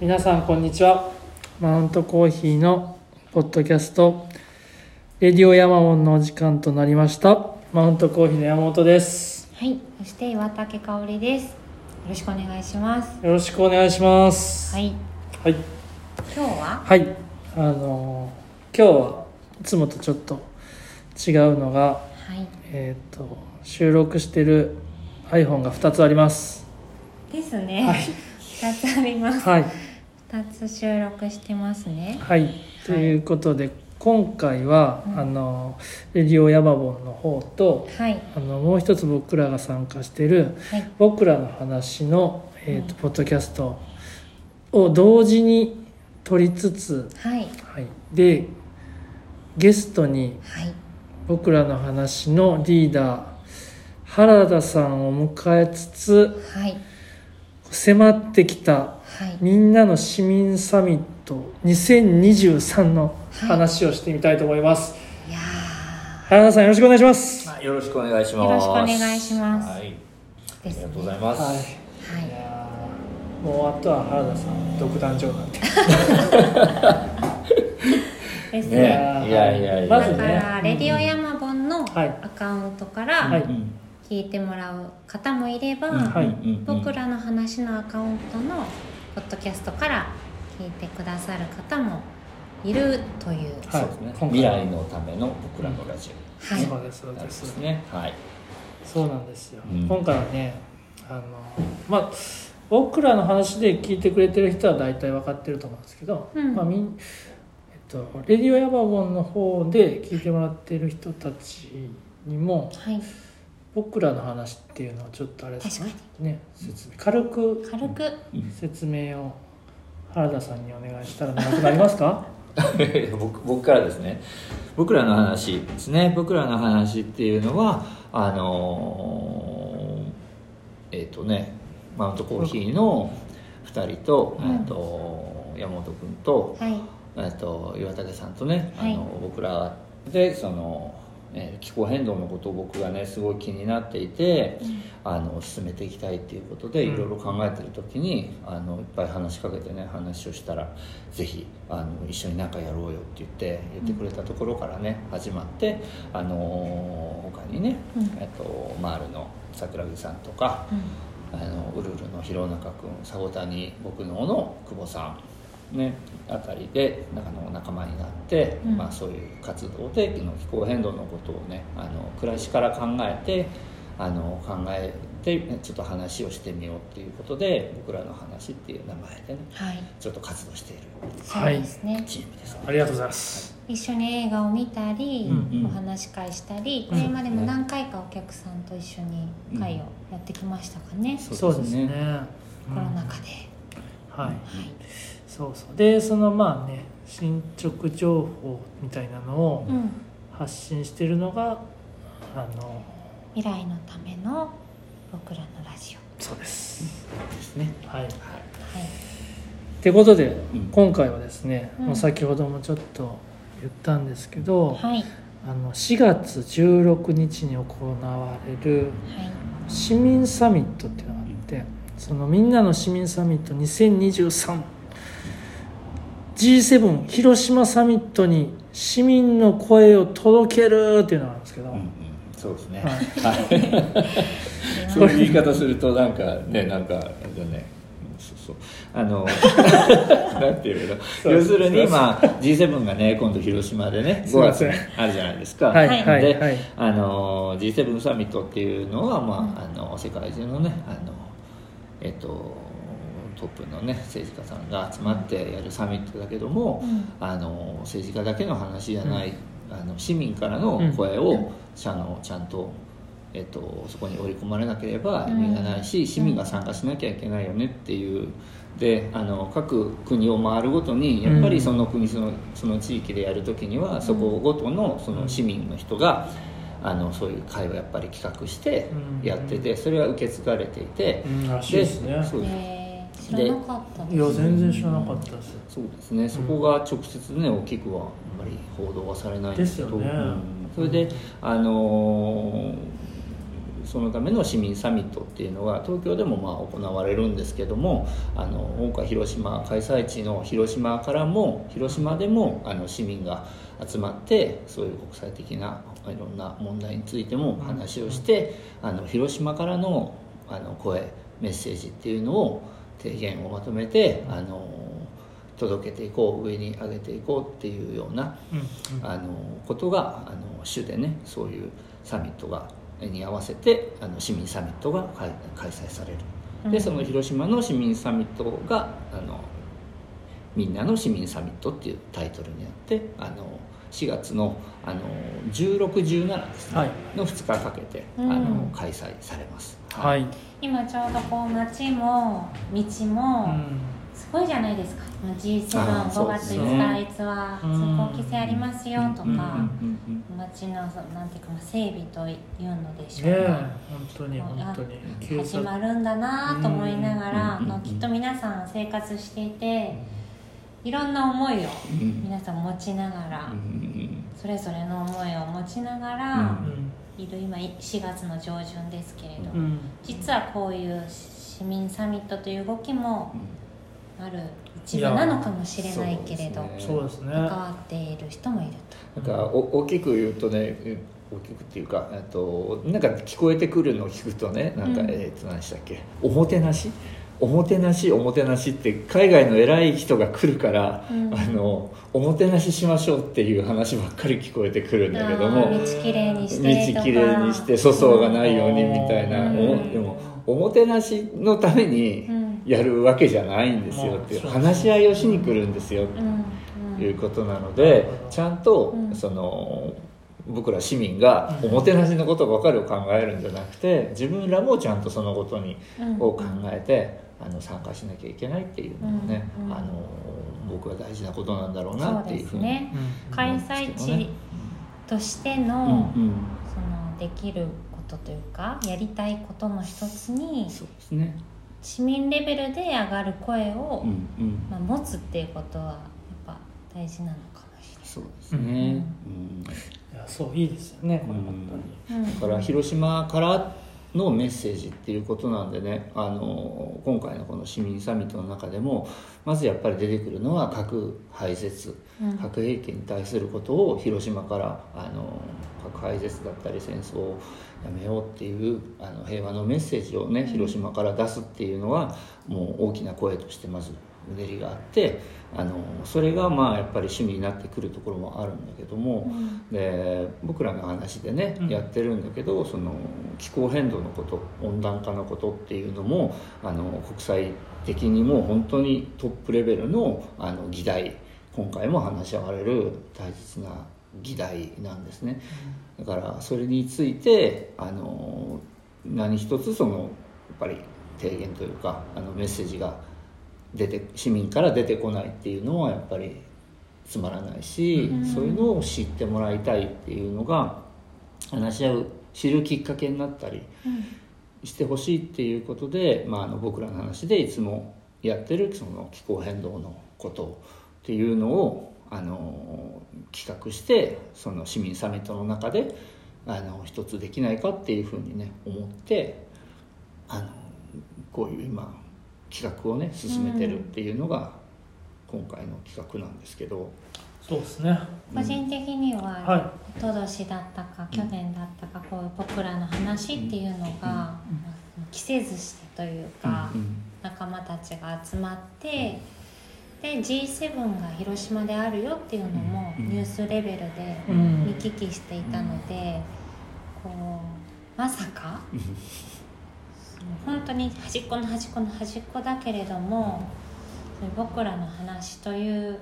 [0.00, 1.12] 皆さんこんにちは。
[1.60, 2.96] マウントコーヒーの
[3.32, 4.26] ポッドキャスト
[5.20, 7.50] レディオヤマモンのお時間となりました。
[7.74, 9.52] マウントコーヒーの山本です。
[9.56, 11.48] はい、そして岩竹香織です。
[11.48, 11.52] よ
[12.08, 13.22] ろしくお願いします。
[13.22, 14.74] よろしくお願いします。
[14.74, 14.94] はい、
[15.44, 15.54] はい。
[16.34, 16.82] 今日は？
[16.82, 17.06] はい。
[17.54, 19.24] あのー今日は
[19.60, 20.40] いつもとちょっと
[21.28, 22.00] 違うのがは
[22.34, 24.76] い、えっ、と収録してる
[25.30, 26.66] iPhone が2つあります。
[27.30, 27.82] ですね。
[27.82, 27.98] はい。
[27.98, 29.40] 二つあります。
[29.40, 29.64] はい。
[29.64, 29.89] 二
[30.52, 32.18] つ収録してますね。
[32.20, 32.54] はい。
[32.86, 35.78] ということで、今回は、うんあの
[36.14, 43.00] レディオヤマボンの方とはい、あのもう一つ僕らが参加してるはい、僕らの話の、えーとうん。
[43.00, 43.78] ポッドキャスト
[44.72, 45.84] を同時に
[46.24, 48.46] 撮りつつ、はい、はい、で
[49.58, 50.72] ゲストにはい、
[51.26, 53.24] 僕らの話のリーダー
[54.04, 56.76] 原田さんを迎えつつはい、
[57.70, 59.36] 迫ってきたはい。
[59.42, 63.14] みんなの市民サミット2023の
[63.46, 64.96] 話をしてみたいと思います、
[65.28, 65.38] いや
[66.30, 67.46] 原田さんよろしくお願いします。
[67.50, 68.50] はいよろしくお願いします。
[68.50, 69.68] よろしくお願いします。
[69.68, 70.74] はい、あー、り。
[70.74, 71.42] がとうございます。
[71.42, 71.56] はい。
[71.56, 72.28] はい。
[72.28, 75.58] い、やーもうあとは原田さん独壇場なんで
[78.52, 78.76] ですね。
[78.78, 79.28] ね。
[79.28, 80.16] いやいやいやまずね。
[80.16, 83.42] だから、レディオヤマボンのはいアカウントかはらい。
[83.42, 83.70] うん
[84.10, 85.88] 聞いてもらう方もいれば、
[86.66, 88.66] 僕らの話のアカウントの
[89.20, 90.06] ポッドキャストから
[90.58, 92.00] 聞いてくださる方も
[92.64, 93.82] いるという、はい。
[93.82, 94.14] そうですね。
[94.18, 96.54] 今回未来のための僕らのラジオ。
[96.54, 96.64] はい。
[96.64, 97.84] そうですそうでですすね。
[97.92, 98.14] はい。
[98.84, 99.86] そうなんですよ、うん。
[99.86, 100.54] 今回はね
[101.08, 101.22] あの
[101.88, 102.10] まあ
[102.70, 106.54] 僕らの話で聞いてくれてる人は大体分かってると思うんですけど、うん。
[106.54, 106.98] まあみん
[107.72, 111.68] えっと、レディオヤバボンの方で聞いてもらってる人たち
[112.26, 113.02] にもはい、
[113.74, 115.82] 僕らの話っていうのをちょっとあれです
[116.18, 116.38] ね。
[116.54, 117.70] 説明軽く。
[117.70, 118.02] 軽く。
[118.34, 119.32] うん説明を
[120.12, 122.24] 原田さんにお願いしたら長くなりますか？
[123.18, 124.20] 僕僕からですね。
[124.76, 126.12] 僕らの話ですね。
[126.16, 131.52] 僕らの話っていうのはあのーえっ、とね
[131.96, 133.12] マウントコーヒーの
[133.64, 134.50] 二人と、うん。
[134.50, 136.56] えっと山本君と。
[136.58, 136.80] はい。
[137.16, 138.94] えっと岩竹さんとね、はい。
[138.94, 139.76] あの僕ら
[140.12, 140.92] でその、
[141.34, 144.58] えー気候変動のことを僕がねすごい気になっていて、
[145.04, 146.94] あの進めていきたいっていうことでうん。
[146.94, 150.74] いろいろ考えてる時にあのいっぱい話しかけてね話をしたら
[151.12, 155.80] ぜひあの一緒に何かやろうよって言って言ってくれたところからね始まって
[156.12, 158.02] あの他にね、うん。
[158.18, 161.10] えっとマールの桜木さんとかうん。
[161.32, 165.20] あのウルルの弘中君佐保谷僕のの久保さん
[165.72, 165.94] ね
[166.28, 168.76] あたりであの仲間になって、うん。
[168.76, 173.46] まあ、そういう活動で気の気候変動のことをねあの暮らしから考えて
[173.98, 179.82] あの考えてちょっと話をしてみようっていうことで僕らの話っていう名前でねはい。
[179.98, 180.82] ちょっと活動している
[181.22, 183.58] そうですね、チームです、ありがとうございます。
[183.68, 185.66] 一緒に映画を見たり、うんうん。
[185.66, 189.84] お話し会したりうんこれまでも何回かお客さんと一緒に会をや
[190.16, 191.88] ってきましたかね、そうですね。
[192.68, 193.48] コロナ禍で、
[194.10, 194.26] はい。
[194.26, 194.36] はい
[195.40, 195.76] そうそう。
[195.76, 199.90] でそのまあね進捗情報みたいなのをうん、
[200.32, 201.62] 発信してるのが
[202.36, 202.82] あの
[203.34, 204.50] 未来のための
[205.10, 207.06] 僕らのラジそうです。
[207.36, 207.72] ですね。
[207.86, 208.02] はい。
[208.02, 208.10] オはい。
[208.10, 208.10] っ
[209.82, 210.68] てことで、うん。
[210.70, 211.86] 今回はですね、うん。
[211.86, 213.18] もう先ほどもちょっと
[213.60, 215.04] 言ったんですけど、はい。
[215.48, 219.32] あの4月16日に行われるはい。
[219.70, 221.64] 市民サミットっていうのがあって
[221.96, 223.54] そのみんなの市民サミット
[226.40, 231.90] 2023G7 広島サミットに市民の声を届けるっていうのがあるんですけど、うんうん。
[232.36, 232.96] そうですね、はは
[234.86, 237.66] い、そういう言い方するとなんかねなんかね。
[238.18, 238.56] そうそう。
[238.94, 239.24] あの
[240.40, 240.96] なんていうの？
[241.30, 245.68] 要するにまあ G7 がね今度広島でね5月にあるじゃないですか。
[245.68, 246.22] はいはいはいはい。
[246.22, 251.12] であの G7 サミットっていうのはまああの世界中のねあの
[252.00, 252.69] えっと
[253.40, 257.04] トップのね政治家さんが集まってやるサミットだけども、うん。
[257.18, 259.32] あの政治家だけの話じゃない、
[259.70, 261.26] あの市民からの声うん。
[261.26, 262.70] をちゃんのちゃんと、
[263.32, 266.06] えっと、そこに織り込まれなければ意味がないし、うん。
[266.06, 268.28] 市民が参加しなきゃいけないよねっていう。
[268.78, 276.28] であの各国を回るごとにやっぱりその国そのその地域でやる時にはそこごとのその市民の人が
[276.82, 278.88] あのそういう会をやっぱり企画して
[279.22, 281.48] やっててそれは受け継がれていて、うん。
[281.48, 282.24] らしいですね。
[282.24, 282.52] そうです。
[282.52, 282.79] えー
[283.36, 285.56] 知らなかったですいや全然知らなかったです。
[285.68, 290.08] そうですね、そこが直接ね大きくはあんまり報道はされないんですけどね。
[290.08, 290.42] うん。
[290.74, 291.08] それで、
[291.40, 293.00] あのー
[293.90, 298.06] そのための市民サミットっていうのが東京でもまあ行われるんですけども
[298.36, 303.48] あの今回広島開催地の広島からも広島でもあの市民が
[303.84, 310.14] 集まってそういう国際的ないろんな問題についても話をして、あの広島からの
[310.48, 312.62] あの声メッセージっていうのを
[313.02, 314.68] 提言をまとめてあの
[315.56, 319.28] 届けていこう上に上げていこうっていうようなうんあの
[319.66, 321.70] ことがあの主でねそういう
[322.04, 322.68] サミットが
[323.00, 326.18] に合わせてあの市民サミットが開開催される。
[326.70, 326.82] でうん。
[326.82, 329.40] その広島の市民サミットがあの
[330.56, 333.58] みんなの市民サミットっていうタイトルになってあの
[333.90, 335.00] 4月のあの
[335.52, 336.90] 1617ですね、はい。
[337.16, 338.32] の2日かけて、うん。
[338.32, 340.26] あの開催されますはい、
[340.60, 343.80] 今ちょうどこう街も道もうん。
[344.14, 345.02] すごいじゃないですか。
[345.24, 346.62] あー G75 そう月ですね。
[346.62, 349.68] 5日いつは通行規制ありますよとか
[350.36, 352.34] 街のそなんていうかな整備とい
[352.66, 353.52] うのでしねえょうか。
[353.56, 353.68] 本
[354.18, 354.98] 当に本当に。
[355.20, 359.98] 警始察まるんだなと思いながらうんあのきっと皆さん生活していて
[360.84, 362.22] いろんな思いをうん。
[362.22, 363.52] 皆さん持ちながら
[364.36, 366.89] それぞれの思いを持ちながうらうん
[367.24, 369.78] いる今4月の上旬ですけれどうん。
[370.02, 373.40] 実はこういう市民サミットという動きもうん。
[374.22, 374.38] ある
[374.84, 377.32] 一部なのかもしれないけれどそうですね。
[377.32, 378.72] 関わっている人もいる
[379.14, 379.30] と。
[379.30, 380.98] なんかお大きく言うとねえ
[381.32, 385.10] 大きくっていうかあとなんか聞こえてくるのを聞くとねなんか、うん。
[385.10, 386.00] えー、と何でしたっけ？
[386.20, 386.90] おもてなし？
[387.40, 391.34] おもてなしおもてなしって海外の偉い人が来るから、うん。
[391.34, 399.58] あのおもてなししましょうっていう話ばっかり聞こえてくるんだけども道きれいにして道きれいにして粗相がないようにみたいな、うん。
[399.58, 400.16] おでも
[400.46, 402.50] おもてなしのためにうん。
[402.66, 406.44] やるわけじゃないんですよっていうまあ話し合いをしに来るんですようん。
[406.96, 407.02] うん。
[407.02, 409.14] いうことなのでちゃんとうん。
[409.14, 409.94] その
[410.46, 416.16] 僕ら市民がおもてなしのことばかりを考えるんじゃなくて自分らもちゃんとそのことにうん。
[416.20, 420.04] を考えてあの参加しなきゃいけないっていうのがねうんうんあの
[420.70, 422.92] 僕は大事なことなんだろうなっていうふうにすね。
[422.94, 424.28] うん開催地
[425.06, 426.32] としての,、うんうん。
[426.72, 431.36] そのできることというかやりたいことの一つにそうですね。
[431.82, 434.66] 市民レベルで上がる声を、うんうん。
[434.70, 435.98] まあ、持つっていうことはやっ
[436.46, 436.56] ぱ
[436.94, 439.04] 大事なのかもしそうですね。
[439.26, 439.64] うん
[440.12, 441.68] いやそういいですよねこれ本
[442.08, 442.20] 当に。
[442.20, 442.32] れない。
[442.32, 442.40] うん。
[442.40, 443.74] だから広島から
[444.14, 449.08] のメッセージっていうことなんでねあの今回のこの市民サミットの中でも
[449.44, 452.38] まずやっぱり出てくるのは核廃絶うん。
[452.38, 455.40] 核兵器に対することを広島からあの
[455.82, 457.40] 核廃絶だったり戦争を
[457.84, 462.16] やめようっていうあの平和のメッセージをね広島から出すっていうのは
[462.46, 463.92] もう大きな声としてまず
[464.32, 465.20] うねりがあって
[465.56, 469.68] あのそれがまあやっぱり主になってくるところもあるんだけども、うん。
[469.72, 471.68] で僕らの話でね、うん。
[471.68, 472.92] やってるんだけどその
[473.38, 477.52] 気候変動のこと温暖化のことっていうのもあの国際
[477.84, 481.16] 的にも本当にトップレベルのあの議題
[481.52, 483.70] 今回も話し合われる大切な
[484.22, 485.40] 議題なんですね。
[485.98, 488.60] だからそれについてあの
[489.04, 490.08] 何一つそのやっ
[490.58, 490.76] ぱり
[491.18, 492.96] 提言というかあのメッセージが
[493.74, 496.36] 出て市民から出てこないっていうのはやっぱり
[497.06, 498.24] つまらないし、うん。
[498.24, 500.82] そういうのを知ってもらいたいっていうのが
[501.50, 504.04] 話し合う知るきっかけになったりうん。
[504.64, 510.60] してほしいっていうことで、まあ、あの僕らの話でいつもやってるその気候変動のこと
[511.02, 515.94] っていうのをあの企画してその市民サミットの中で
[516.46, 519.46] あの一つできないかっていうふうにね思って
[520.28, 520.48] あの
[521.32, 521.94] こういう今
[522.50, 524.50] 企画をね進めてるっていうのが
[525.26, 526.90] 今回の企画なんですけど、
[527.40, 527.98] そうですね。
[528.34, 534.34] 個人的には、は一昨年だったか去年だったかこういう僕らの話っていうのが、
[535.10, 539.18] 季節してというか、うん仲間たちが集まって
[540.00, 544.64] で G7 が広島であるよっていうのもうんニュースレベルでうん。
[544.64, 546.18] 見聞きしていたので、
[547.02, 547.10] こ
[547.96, 548.60] うまさか
[550.44, 553.42] 本当に端っこの端っこの端っこだけれども
[554.18, 555.98] そういう僕らの話という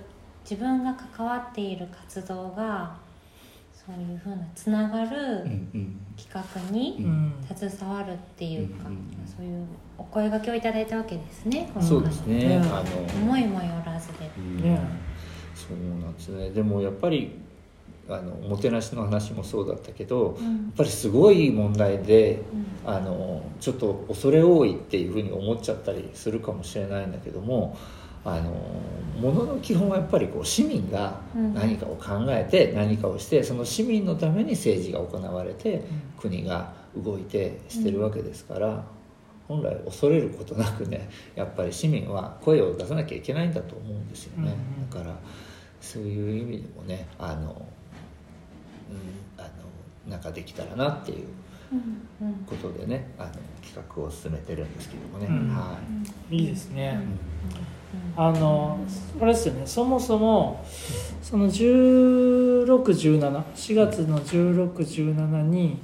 [0.48, 2.96] 自分が関わっている活動が
[3.72, 7.34] そういうふうなつながるん企画にうん。
[7.54, 13.22] 携わるっていうか、うんうんそういうお声掛けをいただいたわけですねそうですね、ねあの。
[13.22, 14.62] 思いもよらずで、うん。
[14.62, 14.80] ね
[15.54, 16.50] そうなんですね。
[16.50, 17.32] でもやっぱり
[18.08, 22.68] あのおもてなしの話もそうだったけど、やっうんぱりすごい問題でうん。
[22.90, 27.76] あのちょっと恐れ多いっていうふうに思っちゃったりするかもしれないんだけども
[28.24, 28.50] あの
[29.20, 31.54] ものの基本はやっぱりこう市民がうん。
[31.54, 35.84] 何かを考えて何かをしてその市民のために政治が行われて
[36.18, 38.84] 国が動いてしてるわけですから、
[39.46, 44.90] 本来恐れることなくねやっぱり市民は声を出さなきゃいけないんだと思うんですよね、うんうん。
[44.90, 45.18] だから
[45.80, 47.56] そういう意味でもねあの、うん、
[49.37, 49.49] あの
[50.11, 51.26] なんかできたらなっていう
[51.73, 52.35] うんうん。
[52.47, 53.30] ことでねあの
[53.62, 55.54] 企画を進めてるんですけどもね、うん。
[55.54, 55.78] は
[56.30, 56.37] い。
[56.37, 56.99] いいですね、
[58.16, 58.23] うん。
[58.23, 58.78] あの
[59.21, 59.66] あれですよね。
[59.66, 60.64] そもそも
[61.23, 65.78] その1617月の1617に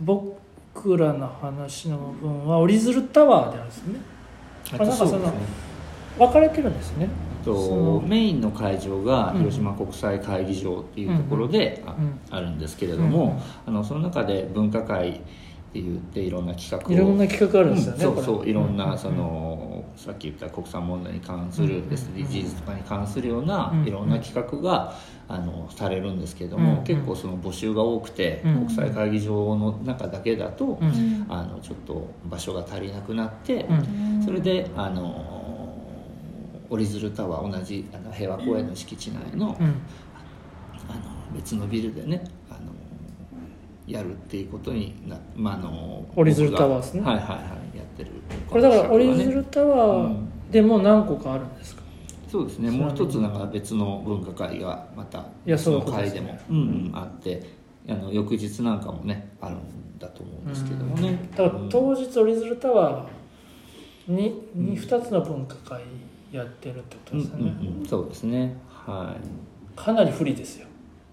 [0.00, 4.00] 僕らの話の部分は折り鶴タワーであるんですよね。
[4.72, 5.38] なんかそのそうですね。
[6.18, 7.08] 分かれてるんですね
[7.44, 9.38] とメインの会場がうん。
[9.38, 11.82] 広島国際会議場っていうところで
[12.30, 15.12] あ,、るんですけれども、あのその中で文化会っ
[15.74, 24.94] て言っていろんな企画をいろんな企画あるんですよね、うんそうそういろんうなその、さっき言った国産問題に関するうん SDGs とかに関するようなうんいろんな企画が
[25.26, 30.78] あのされるんですけれども、うん結構その募集が多くて、うん国際会議場の中だけだと、
[31.28, 34.22] あのちょっと場所が足りなくなって、うん。
[34.24, 35.43] それであの
[36.70, 39.66] 折り鶴タワー同じあの平和公園の敷地内の,、うん。
[39.66, 39.76] あの
[41.34, 42.72] 別のビルでねあの
[43.86, 47.00] やるっていうことにな、まあ、あの折り鶴タワーですね。
[47.02, 47.34] はいはいは
[47.74, 48.10] いやってる
[48.48, 50.16] これだから折り鶴タワー
[50.50, 51.82] でも何個かあるんですか、
[52.28, 52.70] そうですね。
[52.70, 56.20] もう一つなんか別の文化会がまた別の会でことですね。
[56.20, 57.42] も、うんうん、あって
[57.88, 65.82] あの翌日なんかもねあるんだと思うんですけどもね、だから当日折り鶴タワーにに2つの文化会
[66.34, 68.56] やってるってことうんですよね、うんうん、そうですね。
[68.68, 69.80] はい。
[69.80, 70.66] かなり不利ですよ。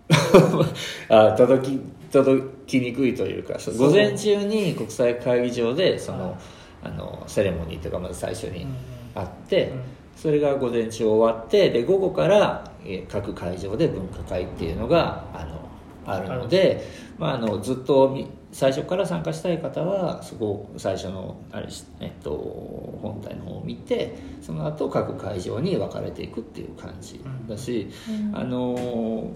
[1.09, 1.79] あ届き
[2.11, 6.35] 届きにくいというか午前中に国際会議場でその,、
[6.83, 8.65] あのセレモニーというかまず最初に
[9.13, 9.81] あって、うん。
[10.15, 15.61] それが午前中終わってで午後から、えー各会場で文化会っていうのがあの
[16.05, 16.83] あるので、
[17.19, 22.31] まあ、あのずっとみ最初から参加したい方はそこ最初のあれし、えっと、
[23.01, 28.37] 本体の方を見てその後各会場に分かれていくっていう感じだし、うん。
[28.37, 29.31] あの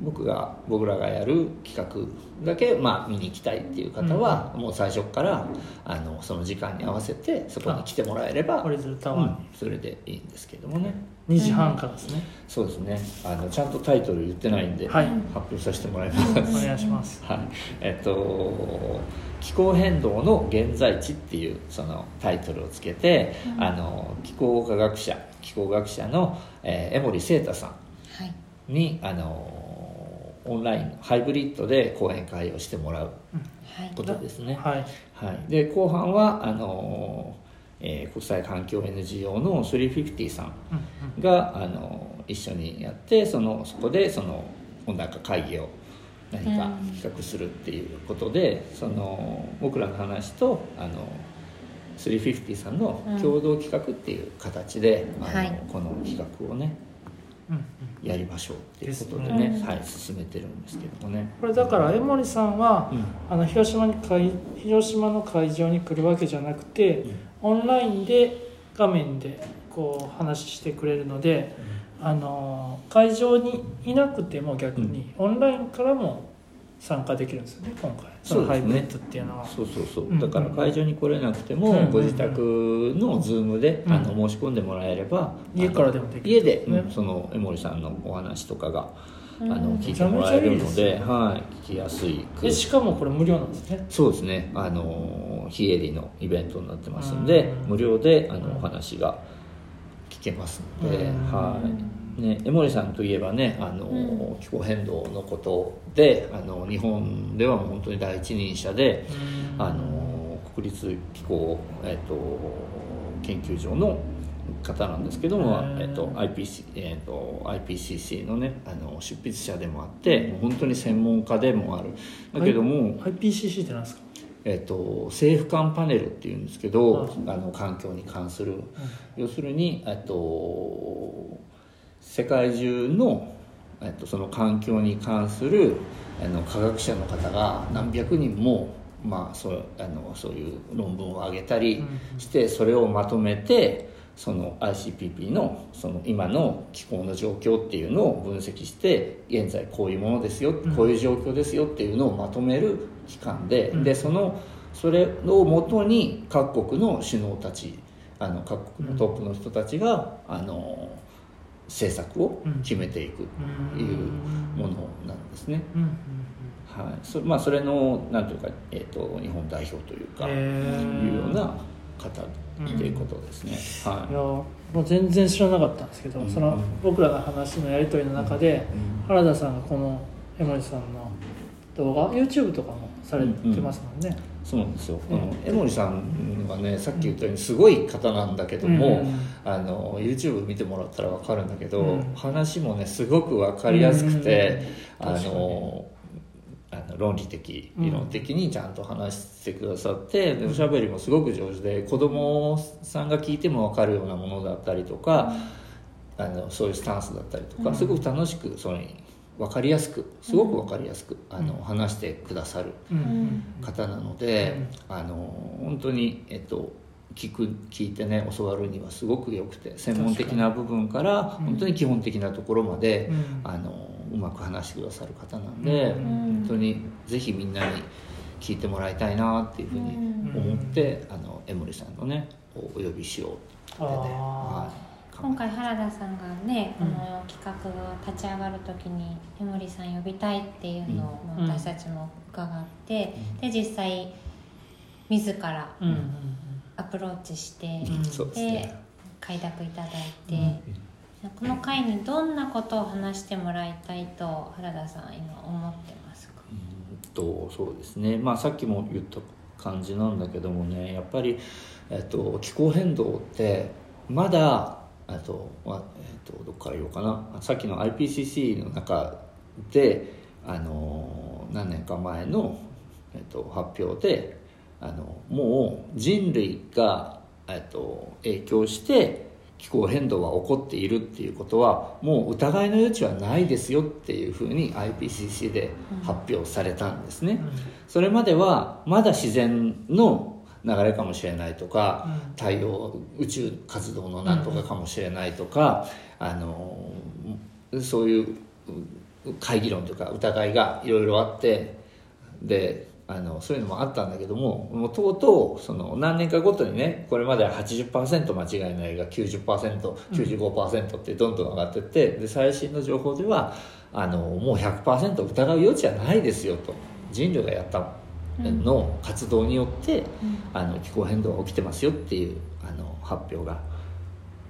[0.00, 5.48] 僕が僕らがやる企画だけ、まあ、見に行きたいっていう方は、もう最初から
[5.84, 10.94] あのその時間に合わせてそこに来てもらえれば、うん、それでいいんですけどもね
[11.28, 12.98] 2時半からですね、そうですね。
[13.24, 15.06] あのちゃんとタイトル言ってないんで、はい。
[15.06, 16.34] 発表させてもらいます、お
[16.66, 17.22] 願いします。
[17.28, 17.38] はい。
[17.82, 19.00] えっと
[19.40, 23.62] 「気候変動の現在地」っていうそのタイトルをつけて、うん。
[23.62, 27.74] あの気候科学者気候学者の、えー江森聖太さんは
[28.24, 28.32] い。
[28.72, 29.52] にあの
[30.46, 33.10] オンラインハイブリッドで講演会をしてもらう
[33.76, 33.92] はい。
[33.94, 34.84] ことですね、はい。
[35.14, 37.36] はい、で後半はあの、
[37.80, 40.52] えー国際環境 NGO の350さん
[41.16, 44.44] うんがあの一緒にやってそのそこでその
[44.86, 45.68] 温暖化会議を
[46.30, 46.88] 何かうん。
[46.92, 51.08] 企画するっていうことで、その僕らの話とあの
[51.96, 55.62] 350さんの共同企画っていう形で、あのはい。
[55.72, 56.87] この企画をねうんうん
[58.02, 59.48] やりましょうっていうことでですね。
[59.48, 61.28] ねはい、進めてるんですけどもね。
[61.40, 63.04] これだから江森さんは、うん。
[63.30, 67.14] あの広島に会広島の会場に来るわけじゃなくて、うん。
[67.42, 71.54] オンラインで画面でこう話してくれるので、
[72.00, 76.27] あの会場にいなくても逆に、オンラインからも
[76.78, 78.06] 参加できるんですよね今回。
[78.22, 79.44] そのハイブリッドっていうのは。
[79.44, 80.18] そうそうそう、うん。
[80.18, 81.90] だから会場に来れなくても、うん。
[81.90, 83.92] ご自宅のズームで、うん。
[83.92, 88.88] あの申し込んでもらえれば、家からでもできる家で、ねうんその江森さんのお話とかが、
[89.40, 89.52] うん。
[89.52, 92.24] あの聞いてもらえるのではい、聞きやすい。
[92.36, 93.84] くでしかもこれ無料なんですね。
[93.88, 94.52] そうですね。
[94.54, 97.70] あの非営利のイベントになってますんで、うん。
[97.70, 99.18] 無料であうんのお話が
[100.10, 101.32] 聞けますので、うん。
[101.32, 104.36] はいね、江森さんといえばねあの、うん。
[104.40, 109.06] 気候変動のことであの日本ではもう本当に第一人者で、
[109.58, 112.38] あの国立気候、えっと
[113.22, 113.98] 研究所の
[114.62, 121.90] 方なんですけども、へーえっと IPC えっと IPCC のねあの執筆者でもあって本当に専門家でもある。
[122.32, 124.02] だけども、IPCC って何ですか、
[124.44, 127.20] えっと政府間パネルっていうんですけど、う。
[127.20, 128.62] んあの環境に関する。
[129.16, 131.38] 要するに、えっと、
[132.00, 133.34] 世界中の、
[133.80, 135.76] えっと、その環境に関する
[136.22, 138.74] あの科学者の方が何百人も、
[139.04, 141.84] まあ、そうあのそういう論文を上げたり
[142.18, 143.88] してそれをまとめて
[144.18, 150.74] その ICPP のその今の気候の状況っていうのを分析して現在こういうものですよ、ん。
[150.74, 153.84] こういう状況ですよっていうのをまとめる機関で、うん。
[153.84, 154.40] でその
[154.74, 157.78] それをもとに各国の首脳たち
[158.18, 160.90] あの各国のトップの人たちが、あの
[161.68, 163.28] 政策を決めていく
[163.74, 164.08] という
[164.56, 165.62] ものなんですね。
[166.66, 166.98] ははい。
[167.02, 172.22] そまあ、それのなんていうか、えー、と日本代表というか、へいうようなー方
[172.76, 174.12] ということですね、はい。
[174.12, 174.44] いやも
[174.74, 176.30] う全然知らなかったんですけど、うん。
[176.30, 179.08] その僕らの話のやり取りの中で、うん。
[179.08, 180.00] 原田さんがこの
[180.38, 181.10] 江森さんの
[181.76, 192.14] 動画 YouTube とかもされてますもんね、そうなんですよ、うんあの江森さんはねさっき言ったようにすごい方なんだけども、うんあの YouTube 見てもらったら分かるんだけど、うん。
[192.14, 194.62] 話もねすごく分かりやすくて、
[195.00, 195.90] うんあの
[196.70, 205.32] あの論理的理論的にちゃんと話してくださって、でおしゃべりもすごく上手で子供さんが聞いても分かるようなものだったりとか、
[206.18, 207.74] あのそういうスタンスだったりとか、うん。
[207.74, 209.02] すごく楽しくそれに
[209.38, 212.72] 分かりやすくすごく分かりやすく、あの話してくださる
[213.62, 215.14] 方なので、あの
[215.62, 216.72] 本当に、えっと、
[217.14, 221.46] 聞く聞いてね教わるにはすごくよくて専門的な部分からに。
[221.46, 223.40] 本当に基本的なところまで、うん。
[223.44, 226.04] あのうまく話してくださる方なんで、うん。
[226.04, 227.82] 本当にぜひみんなに
[228.40, 229.96] 聞いてもらいたいなっていうふうに
[230.34, 233.32] 思って、あの江森さんのねおお呼びしよう
[233.74, 234.87] ってはい
[235.20, 236.92] 今回原田さんがねこうん。
[236.92, 241.48] の企画が立ち上がる時に江森さん呼びたいっていうのをうん。
[241.48, 244.12] 私たちも伺って、で実際
[245.08, 245.68] 自ら
[246.76, 248.04] アプローチして、うん。
[248.04, 248.74] そうで。
[249.20, 249.90] 開拓いただい
[250.28, 250.36] て、
[251.40, 256.34] この回にどんなことを話してもらいたいと原田さん今思ってますか？
[256.52, 259.18] うんとそうですね、まあ、さっきも言った
[259.60, 261.36] 感じなんだけどもねやっぱり、
[261.90, 263.72] えっと、気候変動って
[264.08, 267.40] まだあと、まあえっと、どっから言おうかな。
[267.40, 269.16] さっきの IPCC の中
[269.72, 270.12] で
[270.46, 272.58] あの何年か前の、
[273.14, 274.38] えっと、発表で
[274.80, 285.70] あのもう人類が、えっと、影響して気候変動は起こっているっていうことはもう疑いの余地はないですよっていうふうに IPCC で
[286.04, 287.40] 発表されたんですね、
[287.88, 292.32] それまではまだ自然の流れかもしれないとか、うん。
[292.36, 295.86] 太陽宇宙活動のなんとかかもしれないとか、
[296.18, 296.92] あの
[297.80, 298.36] そういう
[299.40, 301.76] 会議論というか疑いがいろいろあって
[302.42, 313.54] であのそういうのもあったんだけどももうとうとうその何年かごとにねこれまでは80%間違いないが 90%95% ってどんどん上がってってで最新の情報では
[313.94, 316.74] あのもう100%疑う余地はないですよと
[317.10, 317.80] 人類がやった
[318.38, 320.04] の活動によって、
[320.54, 323.60] あの気候変動が起きてますよっていうあの発表が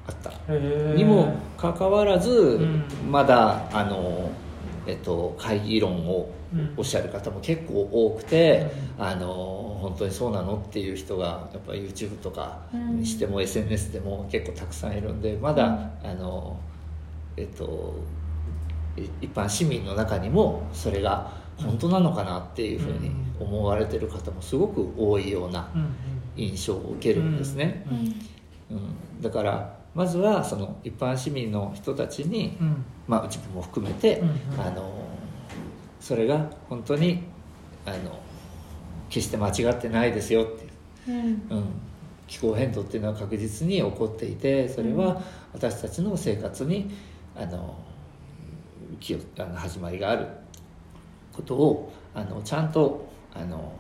[0.07, 0.53] あった。
[0.95, 3.11] にもかかわらず、ん。
[3.11, 4.31] まだあの、
[4.87, 6.75] えっと、会議論をうん。
[6.79, 16.59] おっしゃる方も結構多くて、あの本当にそうなのっていう人がやっぱり YouTube とかにしても SNS でも結構たくさんいるんでまだ、あの
[17.37, 17.95] えっと
[18.97, 25.89] い一般市民の中にもそれが本当なのかなっていうふうに思われてる方もすごく多いようなうんうん。
[26.37, 27.85] 印象を受けるんですね。
[28.71, 32.85] うん、だからまずはその一般市民の人たちに、うん。
[33.09, 34.37] まあ、自分も含めて、うんうん。
[34.61, 34.93] あの
[36.01, 37.25] それが本当に
[37.85, 38.19] あの
[39.11, 41.57] 決して間違ってないですよっていう、うん。
[41.57, 41.65] うん、
[42.29, 45.21] 気候変動っていうのは確実に起こっていてそれは
[45.53, 46.91] 私たちの生活に
[47.35, 47.75] あの
[49.01, 50.29] 気をあの始まりがある
[51.39, 53.73] ことをあのちゃんとあの、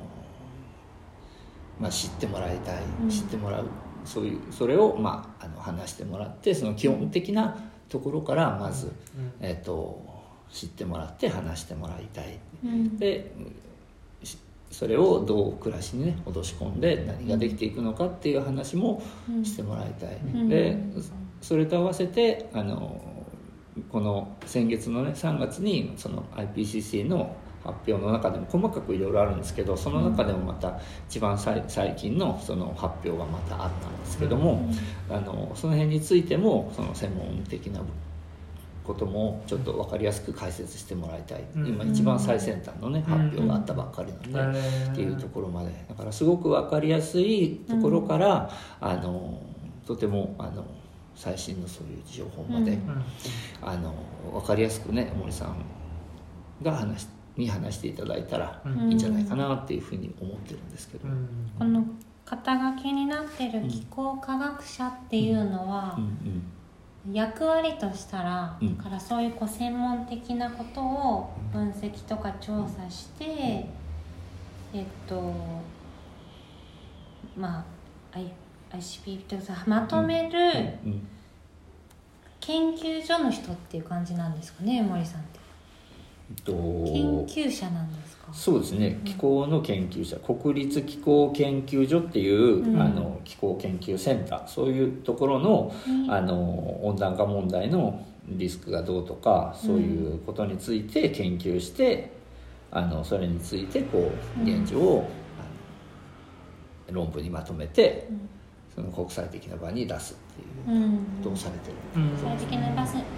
[1.81, 3.11] まあ、知ってもらいたい、うん。
[3.11, 3.66] 知ってもらう
[4.05, 8.92] そういうそれを、まあ、あの話してもらってその基本的なところからまず、
[9.40, 10.07] えっと
[10.51, 12.38] 知ってもらって話してもらいたい。
[12.64, 12.97] うん。
[12.97, 13.33] で
[14.23, 14.38] し
[14.71, 19.44] それをどう暮らしにね落とし込んで何ができていくのかっていう話もうん。
[19.44, 20.49] してもらいたい、ん。
[20.49, 20.79] で
[21.40, 23.01] それと合わせてあの
[23.90, 34.68] この先月のね3月にその IPCC の発表の中でも細かくいろいろあるんですけどその中でもまた一番最最近のその発表がまたあったんですけども、
[35.11, 37.81] あのその辺についてもその専門的な
[38.88, 41.66] こともちょっと分かりやすく解説してもらいたい、うん。
[41.66, 43.14] 今一番最先端のねうん。
[43.14, 45.71] 発表があったばっかりなんで、へーっていうところまで。
[45.88, 49.42] だからすごく分かりやすいところから、あの
[49.87, 50.64] とてもあの
[51.14, 52.88] 最新のそういう情報まで、うん。
[52.88, 53.05] うん。
[53.61, 53.94] あの
[54.33, 55.57] 分かりやすくね森さん
[56.62, 58.88] が話しに話していただいたらうん。
[58.88, 61.09] いいんじゃないかなっていうふうに思ってるんですけど。
[61.09, 61.51] うん。
[61.59, 61.85] この
[62.24, 65.98] 肩書きになってる気候科学者っていうのは
[67.11, 68.77] 役割としたら、うん。
[68.77, 73.24] だからそういうこう専門的なことを分析とか調査して、
[74.74, 75.33] えっと
[77.37, 77.64] ま
[78.12, 78.33] あ I-
[78.72, 80.38] ICP というかまとめる
[80.85, 81.07] うん。
[82.40, 85.38] 研究所の人っていう感じなんですかね森さんって。
[86.45, 88.33] と研究者なんですか？
[88.33, 89.01] そうですね。
[89.05, 90.17] 気候の研究者。
[90.19, 92.81] 国立気候研究所っていう、うん。
[92.81, 94.47] あの気候研究センター。
[94.47, 102.12] そういうところのにあの温暖化問題のリスクがどうとかそういうことについて研究して、
[102.71, 104.62] あのそれについてこううん。
[104.62, 105.09] 現状を、
[106.91, 108.29] 論文にまとめてうん。
[108.75, 110.93] その国際的な場に出すっていううん。
[111.23, 112.69] ことをされてる、うん最適な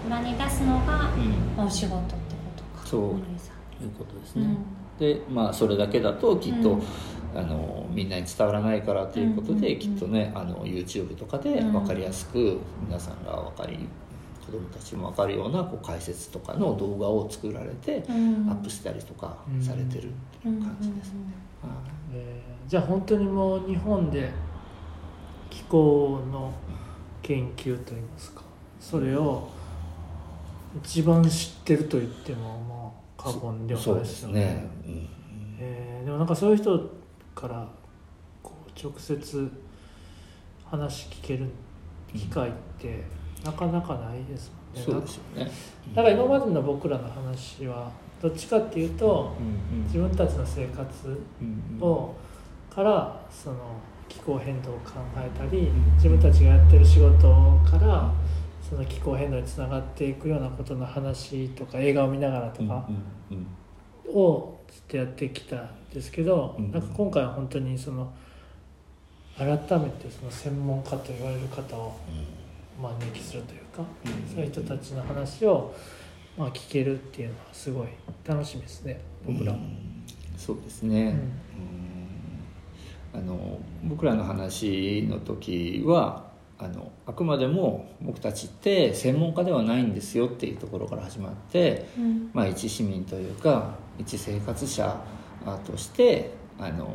[0.08, 1.10] 場に出すのが
[1.58, 1.66] うん。
[1.66, 1.96] お仕事
[2.90, 3.00] そう
[3.82, 4.44] いうことですね。
[4.44, 4.98] うん。
[4.98, 6.82] でまあそれだけだときっと、うん。
[7.32, 9.78] あのみんなに伝わらないからということで、うんうんうん。
[9.78, 11.72] きっとねあの YouTube とかでうん。
[11.72, 13.88] 分かりやすく皆さんが分かり
[14.44, 18.50] 子供たちも分かるようなこう解説とかの動画を作られて、うん。
[18.50, 21.18] アップしたりとかされてるっていう感じですね。
[21.62, 21.72] はい。
[22.14, 24.30] えーじゃあ本当にもう日本で
[25.50, 26.52] 気候の
[27.20, 28.42] 研究といいますか
[28.78, 29.48] それを
[30.78, 34.66] 一番知ってると言ってもまあ過言ではないですよすね。
[34.84, 35.08] うん
[35.58, 36.78] えーでもなんかそういう人
[37.34, 37.66] から
[38.42, 39.50] こう直接
[40.64, 41.46] 話聞ける
[42.12, 43.04] 機会って
[43.44, 44.50] なかなかないです
[44.86, 45.44] もんね。
[45.44, 45.50] ね。
[45.94, 47.90] だから今までの僕らの話は
[48.22, 50.86] どっちかっていうとうん自分たちの生活
[51.40, 52.14] うんうんを
[52.74, 53.56] からその
[54.08, 57.20] 気候変動を考えたり自分たちがやってる仕事
[57.68, 58.12] から
[58.70, 62.88] その気候変動につながっていくようなことの話とか映画を見ながらとか
[64.06, 68.12] をずっとやってきたんですけどうんなんか今回は本当にその
[69.36, 71.96] 改めてその専門家と言われる方を
[72.80, 75.74] 招きするというかうんそういう人たちの話を
[76.38, 77.88] まあ聞けるっていうのはすごい
[78.24, 79.52] 楽しみですね僕ら。
[79.52, 79.58] も。
[80.36, 81.18] そうですね。
[83.12, 83.20] うん。
[83.20, 86.29] あの僕らの話の時は
[86.62, 92.30] あのあくまでも僕たちって専門家ではないんですよっていうところから始まって、うん。
[92.34, 95.02] まあ、一市民というか一生活者
[95.46, 96.94] あとしてあの